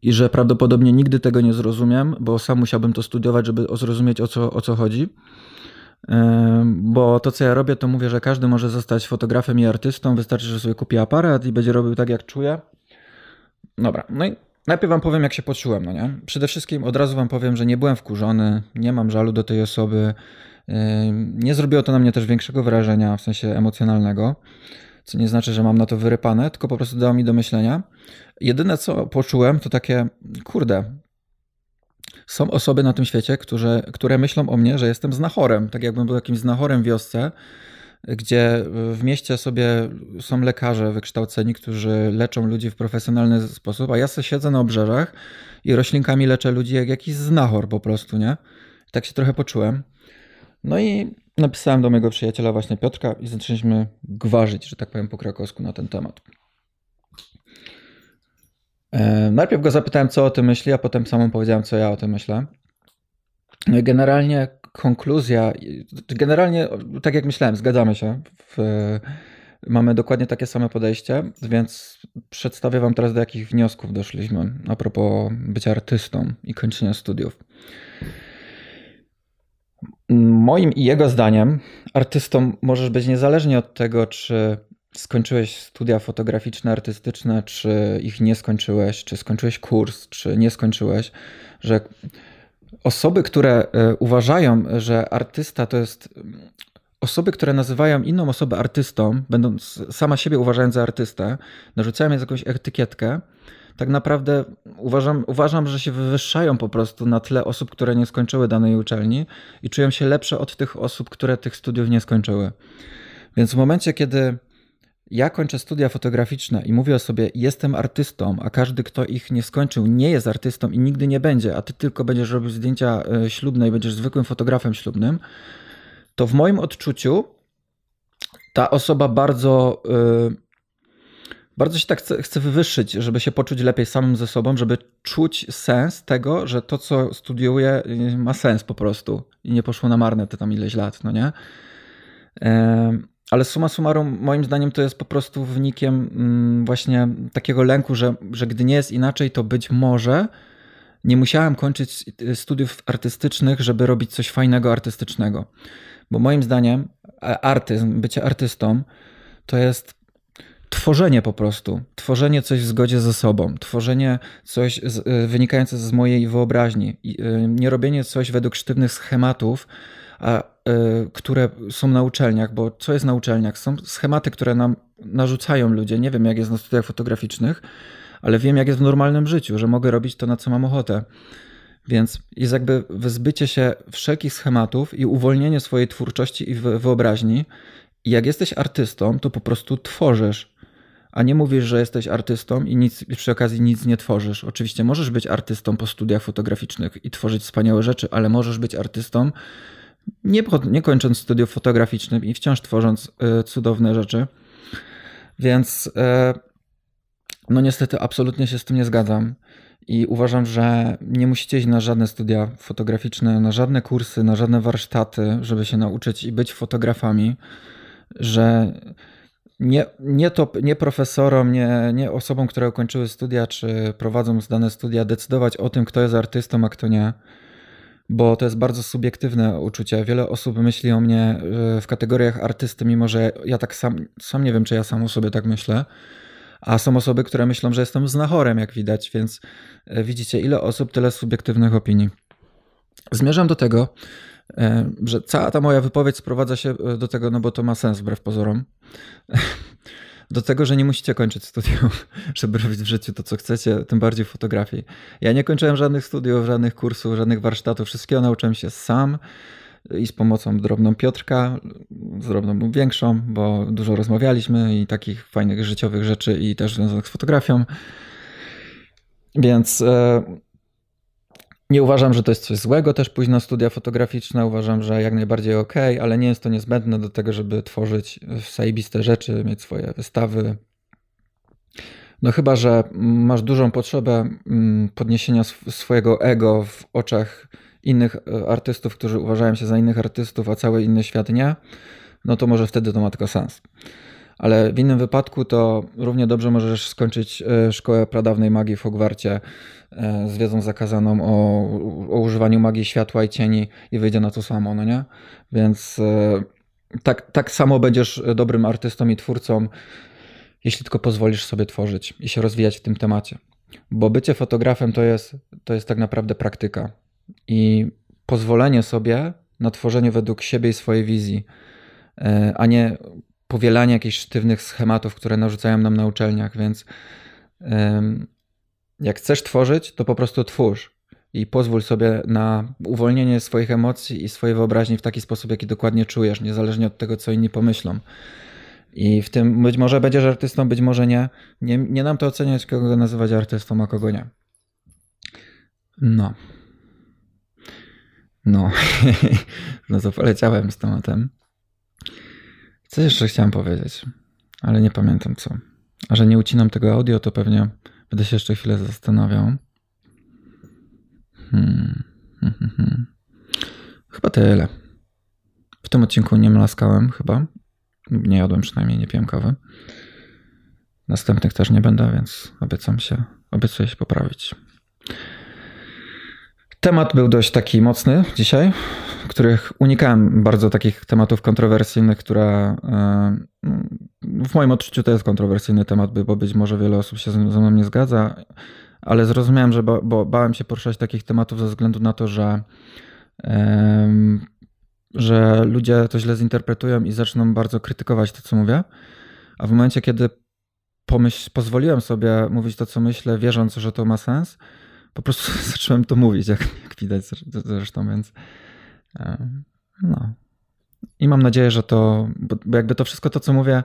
I 0.02 0.14
że 0.14 0.30
prawdopodobnie 0.30 0.94
nigdy 0.94 1.20
tego 1.20 1.42
nie 1.42 1.54
zrozumiem, 1.54 2.16
bo 2.20 2.40
sam 2.40 2.60
musiałbym 2.60 2.94
to 2.94 3.04
studiować, 3.04 3.46
żeby 3.46 3.68
zrozumieć 3.74 4.22
o 4.22 4.28
co, 4.28 4.52
o 4.52 4.62
co 4.62 4.76
chodzi. 4.76 5.10
Bo 6.66 7.20
to, 7.20 7.32
co 7.32 7.44
ja 7.44 7.54
robię, 7.54 7.76
to 7.76 7.88
mówię, 7.88 8.10
że 8.10 8.22
każdy 8.22 8.48
może 8.48 8.70
zostać 8.70 9.08
fotografem 9.08 9.60
i 9.60 9.66
artystą. 9.66 10.16
Wystarczy, 10.16 10.46
że 10.46 10.60
sobie 10.60 10.76
kupi 10.76 10.98
aparat 10.98 11.46
i 11.46 11.52
będzie 11.52 11.72
robił 11.72 11.96
tak, 11.96 12.10
jak 12.10 12.26
czuje. 12.26 12.60
Dobra, 13.78 14.04
no 14.10 14.26
i 14.26 14.36
najpierw 14.68 14.90
wam 14.90 15.02
powiem, 15.02 15.24
jak 15.24 15.34
się 15.34 15.44
poczułem, 15.44 15.86
no 15.86 15.92
nie? 15.92 16.14
Przede 16.26 16.48
wszystkim 16.48 16.84
od 16.84 16.96
razu 16.96 17.16
wam 17.16 17.28
powiem, 17.28 17.56
że 17.56 17.66
nie 17.66 17.78
byłem 17.78 17.96
wkurzony, 17.96 18.64
nie 18.76 18.94
mam 18.94 19.12
żalu 19.12 19.32
do 19.32 19.44
tej 19.44 19.62
osoby. 19.62 20.14
Nie 21.34 21.56
zrobiło 21.56 21.84
to 21.84 21.92
na 21.92 22.00
mnie 22.00 22.12
też 22.12 22.26
większego 22.26 22.64
wrażenia, 22.64 23.18
w 23.18 23.22
sensie 23.22 23.48
emocjonalnego, 23.48 24.36
co 25.04 25.18
nie 25.18 25.28
znaczy, 25.28 25.54
że 25.54 25.64
mam 25.64 25.78
na 25.78 25.86
to 25.86 25.98
wyrypane, 25.98 26.52
tylko 26.52 26.68
po 26.68 26.78
prostu 26.78 26.98
dało 26.98 27.14
mi 27.14 27.24
do 27.24 27.34
myślenia. 27.34 27.84
Jedyne, 28.42 28.78
co 28.78 29.08
poczułem, 29.08 29.60
to 29.60 29.70
takie, 29.70 30.08
kurde, 30.44 30.84
są 32.28 32.52
osoby 32.52 32.84
na 32.84 32.94
tym 32.94 33.06
świecie, 33.06 33.38
które, 33.38 33.84
które 33.94 34.18
myślą 34.18 34.50
o 34.50 34.58
mnie, 34.58 34.78
że 34.78 34.88
jestem 34.88 35.14
znachorem, 35.14 35.70
tak 35.70 35.84
jakbym 35.84 36.06
był 36.06 36.16
jakimś 36.16 36.40
znachorem 36.40 36.82
w 36.82 36.86
wiosce, 36.86 37.32
gdzie 38.08 38.64
w 38.94 39.04
mieście 39.04 39.38
sobie 39.38 39.90
są 40.22 40.42
lekarze 40.42 40.92
wykształceni, 40.92 41.54
którzy 41.54 42.12
leczą 42.14 42.48
ludzi 42.48 42.70
w 42.70 42.76
profesjonalny 42.76 43.48
sposób, 43.48 43.92
a 43.92 43.98
ja 43.98 44.08
sobie 44.08 44.24
siedzę 44.24 44.52
na 44.52 44.60
obrzeżach 44.60 45.14
i 45.64 45.76
roślinkami 45.76 46.26
leczę 46.26 46.52
ludzi 46.52 46.76
jak 46.76 46.90
jakiś 46.90 47.16
znachor 47.16 47.70
po 47.70 47.80
prostu, 47.80 48.18
nie? 48.18 48.38
Tak 48.92 49.06
się 49.06 49.14
trochę 49.14 49.34
poczułem. 49.34 49.84
No 50.64 50.80
i 50.80 51.16
napisałem 51.38 51.82
do 51.82 51.90
mojego 51.90 52.10
przyjaciela 52.10 52.52
właśnie 52.52 52.78
Piotrka 52.78 53.14
i 53.14 53.28
zaczęliśmy 53.28 53.88
gwarzyć, 54.04 54.66
że 54.70 54.76
tak 54.76 54.90
powiem 54.90 55.08
po 55.08 55.18
krakowsku 55.18 55.64
na 55.64 55.74
ten 55.74 55.88
temat. 55.88 56.22
E, 58.96 59.32
najpierw 59.32 59.62
go 59.62 59.72
zapytałem, 59.72 60.10
co 60.10 60.26
o 60.26 60.30
tym 60.30 60.46
myśli, 60.46 60.74
a 60.74 60.78
potem 60.78 61.08
samą 61.08 61.32
powiedziałem, 61.32 61.64
co 61.64 61.78
ja 61.78 61.92
o 61.92 61.98
tym 61.98 62.12
myślę. 62.12 62.46
No 63.68 63.78
generalnie 63.82 64.48
konkluzja, 64.72 65.54
generalnie 66.08 66.68
tak 67.02 67.14
jak 67.14 67.26
myślałem, 67.26 67.56
zgadzamy 67.56 67.96
się. 67.96 68.22
W, 68.48 68.58
mamy 69.68 69.94
dokładnie 69.94 70.28
takie 70.28 70.46
same 70.46 70.70
podejście, 70.70 71.24
więc 71.42 72.00
przedstawię 72.30 72.80
Wam 72.80 72.94
teraz, 72.94 73.14
do 73.14 73.20
jakich 73.20 73.50
wniosków 73.50 73.94
doszliśmy 73.94 74.54
a 74.68 74.76
propos 74.76 75.32
bycia 75.34 75.72
artystą 75.72 76.34
i 76.44 76.54
kończenia 76.54 76.94
studiów. 76.94 77.38
Moim 80.10 80.74
i 80.74 80.84
jego 80.84 81.10
zdaniem, 81.10 81.60
artystą 81.94 82.52
możesz 82.62 82.90
być 82.90 83.08
niezależnie 83.08 83.58
od 83.58 83.74
tego, 83.74 84.08
czy 84.08 84.58
skończyłeś 84.98 85.58
studia 85.58 86.00
fotograficzne, 86.00 86.72
artystyczne, 86.72 87.44
czy 87.44 88.00
ich 88.04 88.22
nie 88.22 88.36
skończyłeś, 88.36 89.04
czy 89.04 89.18
skończyłeś 89.18 89.60
kurs, 89.60 90.10
czy 90.10 90.38
nie 90.38 90.52
skończyłeś, 90.52 91.12
że 91.62 91.82
osoby, 92.84 93.24
które 93.24 93.68
e, 93.72 93.96
uważają, 93.96 94.64
że 94.78 95.14
artysta 95.14 95.66
to 95.66 95.78
jest. 95.78 96.10
Osoby, 97.02 97.32
które 97.32 97.54
nazywają 97.54 98.02
inną 98.02 98.30
osobę 98.30 98.58
artystą, 98.58 99.22
będąc 99.30 99.84
sama 99.92 100.18
siebie 100.18 100.40
uważając 100.40 100.74
za 100.74 100.84
artystę, 100.84 101.38
narzucają 101.76 102.10
jej 102.12 102.20
jakąś 102.20 102.44
etykietkę, 102.48 103.22
tak 103.78 103.90
naprawdę 103.90 104.46
uważam, 104.78 105.24
uważam, 105.28 105.68
że 105.68 105.80
się 105.80 105.92
wywyższają 105.92 106.58
po 106.58 106.70
prostu 106.70 107.06
na 107.06 107.20
tle 107.20 107.46
osób, 107.46 107.72
które 107.72 107.96
nie 107.96 108.06
skończyły 108.06 108.48
danej 108.48 108.76
uczelni 108.76 109.26
i 109.64 109.70
czują 109.70 109.90
się 109.90 110.06
lepsze 110.06 110.38
od 110.38 110.56
tych 110.56 110.80
osób, 110.80 111.10
które 111.10 111.38
tych 111.38 111.56
studiów 111.56 111.90
nie 111.90 112.02
skończyły. 112.02 112.52
Więc 113.38 113.54
w 113.54 113.58
momencie, 113.58 113.94
kiedy 113.94 114.38
ja 115.12 115.30
kończę 115.30 115.60
studia 115.60 115.90
fotograficzne 115.90 116.62
i 116.66 116.74
mówię 116.74 116.96
o 116.96 117.00
sobie, 117.00 117.30
jestem 117.36 117.76
artystą, 117.76 118.36
a 118.42 118.50
każdy, 118.50 118.84
kto 118.84 119.06
ich 119.06 119.32
nie 119.32 119.44
skończył, 119.44 119.88
nie 119.88 120.10
jest 120.10 120.28
artystą 120.28 120.72
i 120.72 120.80
nigdy 120.80 121.08
nie 121.08 121.20
będzie, 121.20 121.56
a 121.56 121.62
ty 121.62 121.74
tylko 121.74 122.04
będziesz 122.04 122.32
robił 122.32 122.50
zdjęcia 122.50 123.04
e, 123.26 123.30
ślubne 123.30 123.68
i 123.68 123.72
będziesz 123.72 123.94
zwykłym 123.94 124.26
fotografem 124.26 124.74
ślubnym, 124.74 125.20
to 126.16 126.28
w 126.28 126.34
moim 126.34 126.60
odczuciu 126.60 127.26
ta 128.54 128.70
osoba 128.70 129.08
bardzo, 129.08 129.84
yy, 129.86 130.36
bardzo 131.58 131.80
się 131.80 131.88
tak 131.88 132.00
chce, 132.00 132.22
chce 132.22 132.40
wywyższyć, 132.40 132.92
żeby 132.92 133.20
się 133.20 133.32
poczuć 133.32 133.62
lepiej 133.62 133.86
samym 133.86 134.16
ze 134.16 134.28
sobą, 134.28 134.58
żeby 134.58 134.78
czuć 135.04 135.56
sens 135.56 136.04
tego, 136.04 136.48
że 136.48 136.62
to, 136.62 136.78
co 136.78 137.14
studiuje, 137.14 137.84
ma 138.18 138.34
sens 138.34 138.64
po 138.64 138.76
prostu 138.76 139.24
i 139.44 139.52
nie 139.52 139.64
poszło 139.64 139.90
na 139.90 139.98
marne 139.98 140.28
te 140.28 140.38
tam 140.38 140.54
ileś 140.54 140.76
lat, 140.76 141.04
no 141.04 141.12
nie? 141.12 141.32
Yy, 142.42 143.15
ale 143.36 143.46
suma 143.46 143.70
summarum, 143.70 144.18
moim 144.22 144.46
zdaniem, 144.46 144.72
to 144.72 144.82
jest 144.82 144.98
po 144.98 145.06
prostu 145.06 145.46
wynikiem 145.46 146.10
mm, 146.16 146.66
właśnie 146.66 147.08
takiego 147.34 147.64
lęku, 147.64 147.96
że, 147.96 148.16
że 148.32 148.48
gdy 148.48 148.66
nie 148.66 148.76
jest 148.76 148.92
inaczej, 148.92 149.32
to 149.32 149.44
być 149.44 149.72
może 149.72 150.28
nie 151.04 151.18
musiałem 151.18 151.56
kończyć 151.56 152.06
studiów 152.34 152.84
artystycznych, 152.86 153.60
żeby 153.60 153.86
robić 153.86 154.12
coś 154.12 154.30
fajnego 154.30 154.72
artystycznego. 154.72 155.46
Bo 156.12 156.20
moim 156.20 156.44
zdaniem, 156.44 156.88
artyzm, 157.42 158.02
bycie 158.02 158.24
artystą, 158.24 158.82
to 159.46 159.58
jest 159.58 159.94
tworzenie 160.70 161.22
po 161.22 161.34
prostu. 161.34 161.82
Tworzenie 161.96 162.42
coś 162.42 162.60
w 162.60 162.66
zgodzie 162.66 163.00
ze 163.00 163.14
sobą, 163.14 163.56
tworzenie 163.58 164.20
coś 164.44 164.82
z, 164.84 165.08
y, 165.08 165.28
wynikające 165.28 165.78
z 165.78 165.92
mojej 165.92 166.28
wyobraźni. 166.28 166.98
Y, 167.06 167.46
nie 167.48 167.70
robienie 167.70 168.04
coś 168.04 168.32
według 168.32 168.56
sztywnych 168.56 168.92
schematów, 168.92 169.68
a, 170.20 170.44
y, 170.70 171.10
które 171.14 171.50
są 171.70 171.88
na 171.88 172.04
uczelniach, 172.04 172.54
bo 172.54 172.72
co 172.72 172.94
jest 172.94 173.06
na 173.06 173.14
uczelniach? 173.14 173.58
Są 173.58 173.78
schematy, 173.78 174.32
które 174.32 174.56
nam 174.56 174.76
narzucają 175.06 175.70
ludzie. 175.70 176.00
Nie 176.00 176.12
wiem, 176.12 176.26
jak 176.26 176.38
jest 176.38 176.52
na 176.52 176.58
studiach 176.58 176.86
fotograficznych, 176.86 177.62
ale 178.22 178.40
wiem, 178.40 178.58
jak 178.58 178.68
jest 178.68 178.80
w 178.80 178.84
normalnym 178.84 179.28
życiu, 179.28 179.58
że 179.60 179.68
mogę 179.68 179.92
robić 179.92 180.16
to, 180.16 180.28
na 180.28 180.38
co 180.38 180.50
mam 180.50 180.66
ochotę. 180.66 181.04
Więc 181.88 182.20
jest 182.36 182.54
jakby 182.54 182.84
wyzbycie 182.90 183.48
się 183.48 183.74
wszelkich 183.92 184.34
schematów 184.34 185.00
i 185.00 185.06
uwolnienie 185.06 185.60
swojej 185.60 185.88
twórczości 185.88 186.50
i 186.50 186.56
wyobraźni 186.56 187.46
I 188.04 188.10
jak 188.10 188.26
jesteś 188.26 188.54
artystą, 188.54 189.20
to 189.20 189.30
po 189.30 189.42
prostu 189.42 189.78
tworzysz, 189.78 190.56
a 191.12 191.24
nie 191.24 191.36
mówisz, 191.36 191.66
że 191.66 191.80
jesteś 191.80 192.08
artystą 192.08 192.64
i 192.64 192.76
nic, 192.76 193.06
przy 193.18 193.32
okazji 193.32 193.62
nic 193.62 193.86
nie 193.86 193.98
tworzysz. 193.98 194.44
Oczywiście 194.44 194.84
możesz 194.84 195.10
być 195.10 195.28
artystą 195.28 195.78
po 195.78 195.88
studiach 195.88 196.22
fotograficznych 196.22 196.98
i 197.04 197.12
tworzyć 197.12 197.44
wspaniałe 197.44 197.84
rzeczy, 197.84 198.08
ale 198.12 198.30
możesz 198.30 198.58
być 198.58 198.76
artystą 198.76 199.32
nie, 200.24 200.44
nie 200.72 200.82
kończąc 200.82 201.18
studiów 201.18 201.52
fotograficznych 201.52 202.24
i 202.24 202.34
wciąż 202.34 202.62
tworząc 202.62 203.12
y, 203.40 203.44
cudowne 203.44 203.96
rzeczy. 203.96 204.28
Więc 205.40 205.88
y, 205.88 205.92
no 207.50 207.62
niestety 207.62 208.00
absolutnie 208.00 208.48
się 208.48 208.60
z 208.60 208.66
tym 208.66 208.78
nie 208.78 208.86
zgadzam. 208.86 209.36
I 209.88 210.06
uważam, 210.06 210.46
że 210.46 210.98
nie 211.02 211.28
musicie 211.28 211.58
iść 211.58 211.68
na 211.68 211.80
żadne 211.80 212.08
studia 212.08 212.52
fotograficzne, 212.58 213.40
na 213.40 213.52
żadne 213.52 213.82
kursy, 213.82 214.24
na 214.24 214.36
żadne 214.36 214.62
warsztaty, 214.62 215.38
żeby 215.42 215.66
się 215.66 215.78
nauczyć 215.78 216.24
i 216.24 216.32
być 216.32 216.54
fotografami, 216.54 217.36
że 218.16 218.74
nie, 219.60 219.86
nie, 220.00 220.32
to, 220.32 220.52
nie 220.64 220.76
profesorom, 220.76 221.52
nie, 221.52 221.92
nie 221.94 222.12
osobom, 222.12 222.48
które 222.48 222.70
ukończyły 222.70 223.08
studia, 223.08 223.48
czy 223.48 223.94
prowadzą 223.98 224.42
zdane 224.42 224.70
studia, 224.70 225.06
decydować 225.06 225.58
o 225.58 225.70
tym, 225.70 225.86
kto 225.86 226.02
jest 226.02 226.14
artystą, 226.14 226.66
a 226.66 226.70
kto 226.70 226.88
nie. 226.88 227.14
Bo 228.10 228.36
to 228.36 228.46
jest 228.46 228.58
bardzo 228.58 228.84
subiektywne 228.84 229.60
uczucie. 229.60 230.06
Wiele 230.06 230.30
osób 230.30 230.58
myśli 230.58 230.92
o 230.92 231.02
mnie 231.02 231.42
e, 231.78 231.82
w 231.82 231.88
kategoriach 231.88 232.44
artysty, 232.44 232.86
mimo 232.86 233.08
że 233.08 233.32
ja 233.46 233.58
tak 233.58 233.76
sam, 233.76 234.06
sam 234.22 234.44
nie 234.44 234.54
wiem, 234.54 234.64
czy 234.64 234.76
ja 234.76 234.84
sam 234.84 235.04
o 235.04 235.10
sobie 235.10 235.32
tak 235.32 235.46
myślę. 235.46 235.86
A 236.62 236.78
są 236.78 236.98
osoby, 236.98 237.24
które 237.24 237.46
myślą, 237.46 237.74
że 237.74 237.82
jestem 237.82 238.08
znachorem, 238.08 238.58
jak 238.58 238.74
widać, 238.74 239.12
więc 239.14 239.42
e, 239.86 240.04
widzicie, 240.04 240.40
ile 240.40 240.62
osób, 240.62 240.92
tyle 240.92 241.12
subiektywnych 241.12 241.76
opinii. 241.76 242.10
Zmierzam 243.12 243.48
do 243.48 243.56
tego, 243.56 243.94
e, 244.58 244.92
że 245.06 245.22
cała 245.22 245.52
ta 245.52 245.62
moja 245.62 245.82
wypowiedź 245.82 246.18
sprowadza 246.18 246.56
się 246.56 246.74
do 246.98 247.08
tego, 247.08 247.32
no 247.32 247.40
bo 247.40 247.52
to 247.52 247.64
ma 247.64 247.76
sens 247.76 248.00
wbrew 248.00 248.22
pozorom, 248.22 248.64
do 250.32 250.42
tego, 250.42 250.66
że 250.66 250.76
nie 250.76 250.86
musicie 250.86 251.16
kończyć 251.16 251.46
studiów, 251.46 252.08
żeby 252.36 252.58
robić 252.58 252.80
w 252.80 252.86
życiu 252.86 253.14
to, 253.14 253.24
co 253.24 253.38
chcecie, 253.38 253.86
tym 253.86 254.00
bardziej 254.00 254.26
fotografii. 254.26 254.86
Ja 255.22 255.32
nie 255.32 255.44
kończyłem 255.44 255.76
żadnych 255.76 256.06
studiów, 256.06 256.46
żadnych 256.46 256.76
kursów, 256.76 257.16
żadnych 257.16 257.42
warsztatów, 257.42 257.88
wszystkiego 257.88 258.22
nauczyłem 258.22 258.54
się 258.54 258.70
sam 258.70 259.18
i 259.92 260.08
z 260.08 260.12
pomocą 260.12 260.58
drobną 260.60 260.96
Piotrka, 260.96 261.60
z 262.20 262.28
drobną 262.28 262.72
większą, 262.72 263.22
bo 263.22 263.66
dużo 263.72 263.96
rozmawialiśmy 263.96 264.80
i 264.80 264.88
takich 264.88 265.28
fajnych 265.28 265.66
życiowych 265.66 266.04
rzeczy 266.04 266.38
i 266.40 266.56
też 266.56 266.76
związanych 266.76 267.08
z 267.08 267.10
fotografią. 267.10 267.66
Więc 269.36 269.82
e, 269.82 270.24
nie 271.70 271.84
uważam, 271.84 272.14
że 272.14 272.24
to 272.24 272.32
jest 272.32 272.46
coś 272.46 272.58
złego 272.58 272.94
też 272.94 273.12
na 273.28 273.40
studia 273.40 273.70
fotograficzne. 273.70 274.46
Uważam, 274.46 274.84
że 274.84 275.02
jak 275.02 275.14
najbardziej 275.14 275.56
ok, 275.56 275.74
ale 276.02 276.18
nie 276.18 276.28
jest 276.28 276.44
to 276.44 276.50
niezbędne 276.50 277.00
do 277.00 277.10
tego, 277.10 277.34
żeby 277.34 277.64
tworzyć 277.64 278.20
zajebiste 278.56 279.04
rzeczy, 279.04 279.44
mieć 279.46 279.62
swoje 279.62 279.94
wystawy. 279.98 280.56
No 282.22 282.32
chyba, 282.32 282.56
że 282.56 282.84
masz 283.02 283.42
dużą 283.42 283.72
potrzebę 283.72 284.30
mm, 284.48 284.90
podniesienia 284.96 285.44
swojego 285.70 286.22
ego 286.22 286.64
w 286.64 286.86
oczach 286.94 287.48
innych 287.84 288.16
e, 288.16 288.48
artystów, 288.48 288.96
którzy 288.96 289.20
uważają 289.20 289.56
się 289.56 289.66
za 289.66 289.78
innych 289.78 289.98
artystów, 289.98 290.50
a 290.50 290.56
cały 290.56 290.84
inny 290.84 291.04
świat 291.04 291.30
nie, 291.30 291.56
no 292.26 292.38
to 292.38 292.48
może 292.48 292.68
wtedy 292.68 292.94
to 292.94 293.02
ma 293.02 293.10
tylko 293.10 293.28
sens. 293.28 293.62
Ale 294.38 294.74
w 294.74 294.80
innym 294.80 295.00
wypadku 295.00 295.46
to 295.46 295.84
równie 295.98 296.28
dobrze 296.28 296.52
możesz 296.52 296.88
skończyć 296.88 297.42
e, 297.42 297.72
szkołę 297.72 298.08
pradawnej 298.08 298.52
magii 298.52 298.76
w 298.76 298.82
Hogwarcie 298.82 299.42
e, 299.92 300.30
z 300.30 300.38
wiedzą 300.38 300.62
zakazaną 300.62 301.22
o, 301.22 301.62
o 302.16 302.20
używaniu 302.20 302.60
magii 302.60 302.86
światła 302.86 303.24
i 303.24 303.30
cieni 303.30 303.68
i 303.92 304.00
wyjdzie 304.00 304.20
na 304.20 304.32
to 304.32 304.42
samo, 304.42 304.76
no 304.76 304.84
nie? 304.84 305.04
Więc 305.52 306.02
tak, 307.04 307.32
tak 307.32 307.52
samo 307.52 307.80
będziesz 307.80 308.24
dobrym 308.36 308.66
artystą 308.66 309.08
i 309.08 309.16
twórcą, 309.16 309.68
jeśli 310.64 310.84
tylko 310.84 311.00
pozwolisz 311.00 311.46
sobie 311.46 311.66
tworzyć 311.66 312.14
i 312.20 312.30
się 312.30 312.42
rozwijać 312.42 312.78
w 312.78 312.82
tym 312.82 312.96
temacie. 312.96 313.38
Bo 313.92 314.10
bycie 314.10 314.34
fotografem 314.34 314.94
to 314.94 315.04
jest, 315.04 315.36
to 315.64 315.74
jest 315.74 315.88
tak 315.88 315.98
naprawdę 315.98 316.36
praktyka 316.36 316.92
i 317.48 317.88
pozwolenie 318.26 318.84
sobie 318.84 319.34
na 319.60 319.72
tworzenie 319.72 320.12
według 320.12 320.42
siebie 320.42 320.70
i 320.70 320.74
swojej 320.74 321.06
wizji, 321.06 321.46
e, 322.18 322.54
a 322.58 322.66
nie 322.66 322.98
powielanie 323.48 323.94
jakichś 323.94 324.18
sztywnych 324.18 324.62
schematów, 324.62 325.16
które 325.16 325.38
narzucają 325.38 325.78
nam 325.78 325.98
na 325.98 326.06
uczelniach. 326.06 326.58
Więc 326.58 326.86
jak 329.00 329.18
chcesz 329.18 329.44
tworzyć, 329.44 329.96
to 329.96 330.06
po 330.06 330.16
prostu 330.16 330.44
twórz 330.44 330.96
i 331.34 331.46
pozwól 331.46 331.82
sobie 331.82 332.22
na 332.28 332.74
uwolnienie 332.86 333.40
swoich 333.40 333.72
emocji 333.72 334.24
i 334.24 334.30
swojej 334.30 334.56
wyobraźni 334.56 334.98
w 334.98 335.02
taki 335.02 335.22
sposób, 335.22 335.52
jaki 335.52 335.68
dokładnie 335.68 336.06
czujesz, 336.06 336.42
niezależnie 336.42 336.88
od 336.88 336.98
tego, 336.98 337.18
co 337.18 337.32
inni 337.32 337.50
pomyślą. 337.50 338.00
I 338.94 339.22
w 339.22 339.30
tym 339.30 339.64
być 339.64 339.78
może 339.78 340.02
będziesz 340.02 340.24
artystą, 340.24 340.70
być 340.70 340.82
może 340.82 341.08
nie. 341.08 341.30
Nie, 341.62 341.78
nie 341.78 342.04
nam 342.04 342.18
to 342.18 342.28
oceniać, 342.28 342.66
kogo 342.66 342.98
nazywać 342.98 343.32
artystą, 343.32 343.84
a 343.84 343.88
kogo 343.88 344.12
nie. 344.12 344.30
No. 346.02 346.34
No, 348.46 348.72
no 349.90 350.02
to 350.02 350.12
poleciałem 350.12 350.72
z 350.72 350.78
tematem. 350.78 351.30
Co 352.96 353.02
jeszcze 353.02 353.28
chciałem 353.28 353.52
powiedzieć, 353.52 354.06
ale 354.62 354.82
nie 354.82 354.92
pamiętam 354.92 355.36
co. 355.36 355.58
A 356.10 356.16
że 356.16 356.26
nie 356.26 356.38
ucinam 356.38 356.70
tego 356.70 356.94
audio, 356.94 357.20
to 357.20 357.32
pewnie 357.32 357.70
będę 358.10 358.26
się 358.26 358.36
jeszcze 358.36 358.56
chwilę 358.56 358.78
zastanawiał. 358.78 359.56
Hmm. 361.52 362.04
Chyba 364.14 364.30
tyle. 364.30 364.68
W 365.84 365.90
tym 365.90 366.04
odcinku 366.04 366.36
nie 366.36 366.50
mlaskałem 366.50 367.12
chyba. 367.12 367.46
Nie 368.12 368.38
jadłem 368.38 368.62
przynajmniej, 368.62 368.98
nie 368.98 369.08
piłem 369.08 369.26
kawy. 369.26 369.56
Następnych 371.08 371.54
też 371.54 371.70
nie 371.70 371.82
będę, 371.82 372.12
więc 372.14 372.52
obiecam 372.60 373.00
się, 373.00 373.24
obiecuję 373.52 373.90
się 373.90 373.96
poprawić. 373.96 374.56
Temat 376.86 377.16
był 377.16 377.28
dość 377.28 377.52
taki 377.52 377.82
mocny 377.82 378.24
dzisiaj, 378.36 378.72
których 379.28 379.72
unikałem 379.80 380.44
bardzo 380.44 380.70
takich 380.70 381.06
tematów 381.06 381.42
kontrowersyjnych, 381.42 382.18
które 382.18 382.76
w 384.24 384.56
moim 384.56 384.72
odczuciu 384.72 385.04
to 385.04 385.12
jest 385.12 385.24
kontrowersyjny 385.24 385.86
temat, 385.86 386.24
bo 386.24 386.36
być 386.36 386.54
może 386.54 386.78
wiele 386.78 386.98
osób 386.98 387.20
się 387.20 387.32
ze 387.32 387.40
mną 387.40 387.72
nie 387.72 387.84
zgadza, 387.84 388.36
ale 389.02 389.26
zrozumiałem, 389.26 389.74
że 389.74 389.84
bo, 389.84 390.02
bo 390.02 390.26
bałem 390.26 390.54
się 390.54 390.64
poruszać 390.64 390.98
takich 390.98 391.24
tematów 391.24 391.60
ze 391.60 391.68
względu 391.68 392.00
na 392.00 392.14
to, 392.14 392.28
że, 392.28 392.62
że 395.14 395.64
ludzie 395.66 396.08
to 396.10 396.20
źle 396.20 396.36
zinterpretują 396.36 397.04
i 397.04 397.12
zaczną 397.12 397.54
bardzo 397.54 397.80
krytykować 397.80 398.32
to, 398.32 398.42
co 398.42 398.56
mówię. 398.56 398.84
A 399.60 399.68
w 399.68 399.72
momencie, 399.72 400.02
kiedy 400.02 400.30
pomyśl, 401.06 401.50
pozwoliłem 401.54 402.02
sobie 402.02 402.48
mówić 402.50 402.76
to, 402.76 402.86
co 402.86 403.00
myślę, 403.00 403.38
wierząc, 403.38 403.76
że 403.76 403.92
to 403.92 404.06
ma 404.06 404.18
sens, 404.18 404.58
po 405.16 405.22
prostu 405.22 405.52
zacząłem 405.72 406.06
to 406.06 406.16
mówić, 406.16 406.48
jak, 406.48 406.60
jak 406.84 406.96
widać 407.00 407.24
zresztą, 407.48 408.08
więc 408.08 408.34
no. 410.02 410.34
I 411.20 411.28
mam 411.28 411.42
nadzieję, 411.42 411.72
że 411.72 411.84
to, 411.84 412.30
bo 412.66 412.78
jakby 412.78 412.96
to 412.96 413.06
wszystko 413.06 413.30
to, 413.30 413.40
co 413.40 413.54
mówię, 413.54 413.84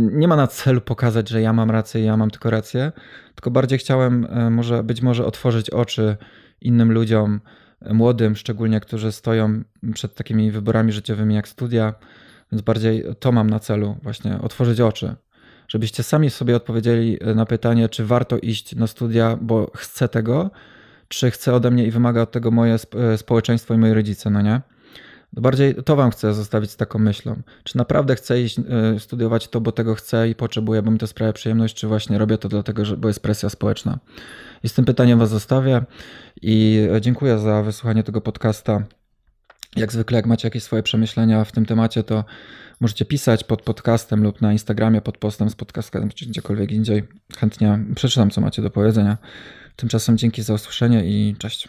nie 0.00 0.28
ma 0.28 0.36
na 0.36 0.46
celu 0.46 0.80
pokazać, 0.80 1.28
że 1.28 1.40
ja 1.40 1.52
mam 1.52 1.70
rację 1.70 2.00
i 2.00 2.04
ja 2.04 2.16
mam 2.16 2.30
tylko 2.30 2.50
rację, 2.50 2.92
tylko 3.34 3.50
bardziej 3.50 3.78
chciałem 3.78 4.26
e, 4.30 4.50
może 4.50 4.82
być 4.82 5.02
może 5.02 5.26
otworzyć 5.26 5.70
oczy 5.70 6.16
innym 6.60 6.92
ludziom, 6.92 7.40
e, 7.80 7.94
młodym 7.94 8.36
szczególnie, 8.36 8.80
którzy 8.80 9.12
stoją 9.12 9.62
przed 9.94 10.14
takimi 10.14 10.50
wyborami 10.50 10.92
życiowymi 10.92 11.34
jak 11.34 11.48
studia, 11.48 11.94
więc 12.52 12.62
bardziej 12.62 13.04
to 13.20 13.32
mam 13.32 13.50
na 13.50 13.58
celu 13.58 13.96
właśnie, 14.02 14.40
otworzyć 14.40 14.80
oczy 14.80 15.16
żebyście 15.74 16.02
sami 16.02 16.30
sobie 16.30 16.56
odpowiedzieli 16.56 17.18
e, 17.20 17.34
na 17.34 17.46
pytanie, 17.46 17.88
czy 17.88 18.04
warto 18.04 18.38
iść 18.38 18.76
na 18.76 18.86
studia, 18.86 19.38
bo 19.40 19.70
chcę 19.76 20.08
tego, 20.08 20.50
czy 21.08 21.30
chce 21.30 21.54
ode 21.54 21.70
mnie 21.70 21.86
i 21.86 21.90
wymaga 21.90 22.22
od 22.22 22.30
tego 22.30 22.50
moje 22.50 22.74
e, 22.74 23.18
społeczeństwo 23.18 23.74
i 23.74 23.78
moi 23.78 23.92
rodzice, 23.92 24.30
no 24.30 24.42
nie? 24.42 24.60
Bardziej 25.32 25.74
to 25.74 25.96
wam 25.96 26.10
chcę 26.10 26.34
zostawić 26.34 26.70
z 26.70 26.76
taką 26.76 26.98
myślą. 26.98 27.42
Czy 27.64 27.76
naprawdę 27.76 28.16
chcę 28.16 28.42
iść 28.42 28.58
e, 28.58 29.00
studiować 29.00 29.48
to, 29.48 29.60
bo 29.60 29.72
tego 29.72 29.94
chcę 29.94 30.28
i 30.28 30.34
potrzebuję, 30.34 30.82
bo 30.82 30.90
mi 30.90 30.98
to 30.98 31.06
sprawia 31.06 31.32
przyjemność, 31.32 31.74
czy 31.76 31.86
właśnie 31.86 32.18
robię 32.18 32.38
to 32.38 32.48
dlatego, 32.48 32.84
że, 32.84 32.96
bo 32.96 33.08
jest 33.08 33.20
presja 33.20 33.50
społeczna. 33.50 33.98
I 34.62 34.68
z 34.68 34.74
tym 34.74 34.84
pytaniem 34.84 35.18
was 35.18 35.30
zostawię 35.30 35.82
i 36.42 36.88
dziękuję 37.00 37.38
za 37.38 37.62
wysłuchanie 37.62 38.02
tego 38.02 38.20
podcasta. 38.20 38.82
Jak 39.76 39.92
zwykle, 39.92 40.16
jak 40.16 40.26
macie 40.26 40.46
jakieś 40.48 40.62
swoje 40.62 40.82
przemyślenia 40.82 41.44
w 41.44 41.52
tym 41.52 41.66
temacie, 41.66 42.02
to 42.02 42.24
Możecie 42.80 43.04
pisać 43.04 43.44
pod 43.44 43.62
podcastem 43.62 44.22
lub 44.22 44.40
na 44.40 44.52
Instagramie 44.52 45.00
pod 45.00 45.18
postem 45.18 45.50
z 45.50 45.54
podcastem, 45.54 46.08
czy 46.08 46.26
gdziekolwiek 46.26 46.72
indziej. 46.72 47.02
Chętnie 47.38 47.78
przeczytam, 47.94 48.30
co 48.30 48.40
macie 48.40 48.62
do 48.62 48.70
powiedzenia. 48.70 49.18
Tymczasem 49.76 50.18
dzięki 50.18 50.42
za 50.42 50.54
usłyszenie 50.54 51.04
i 51.04 51.36
cześć. 51.38 51.68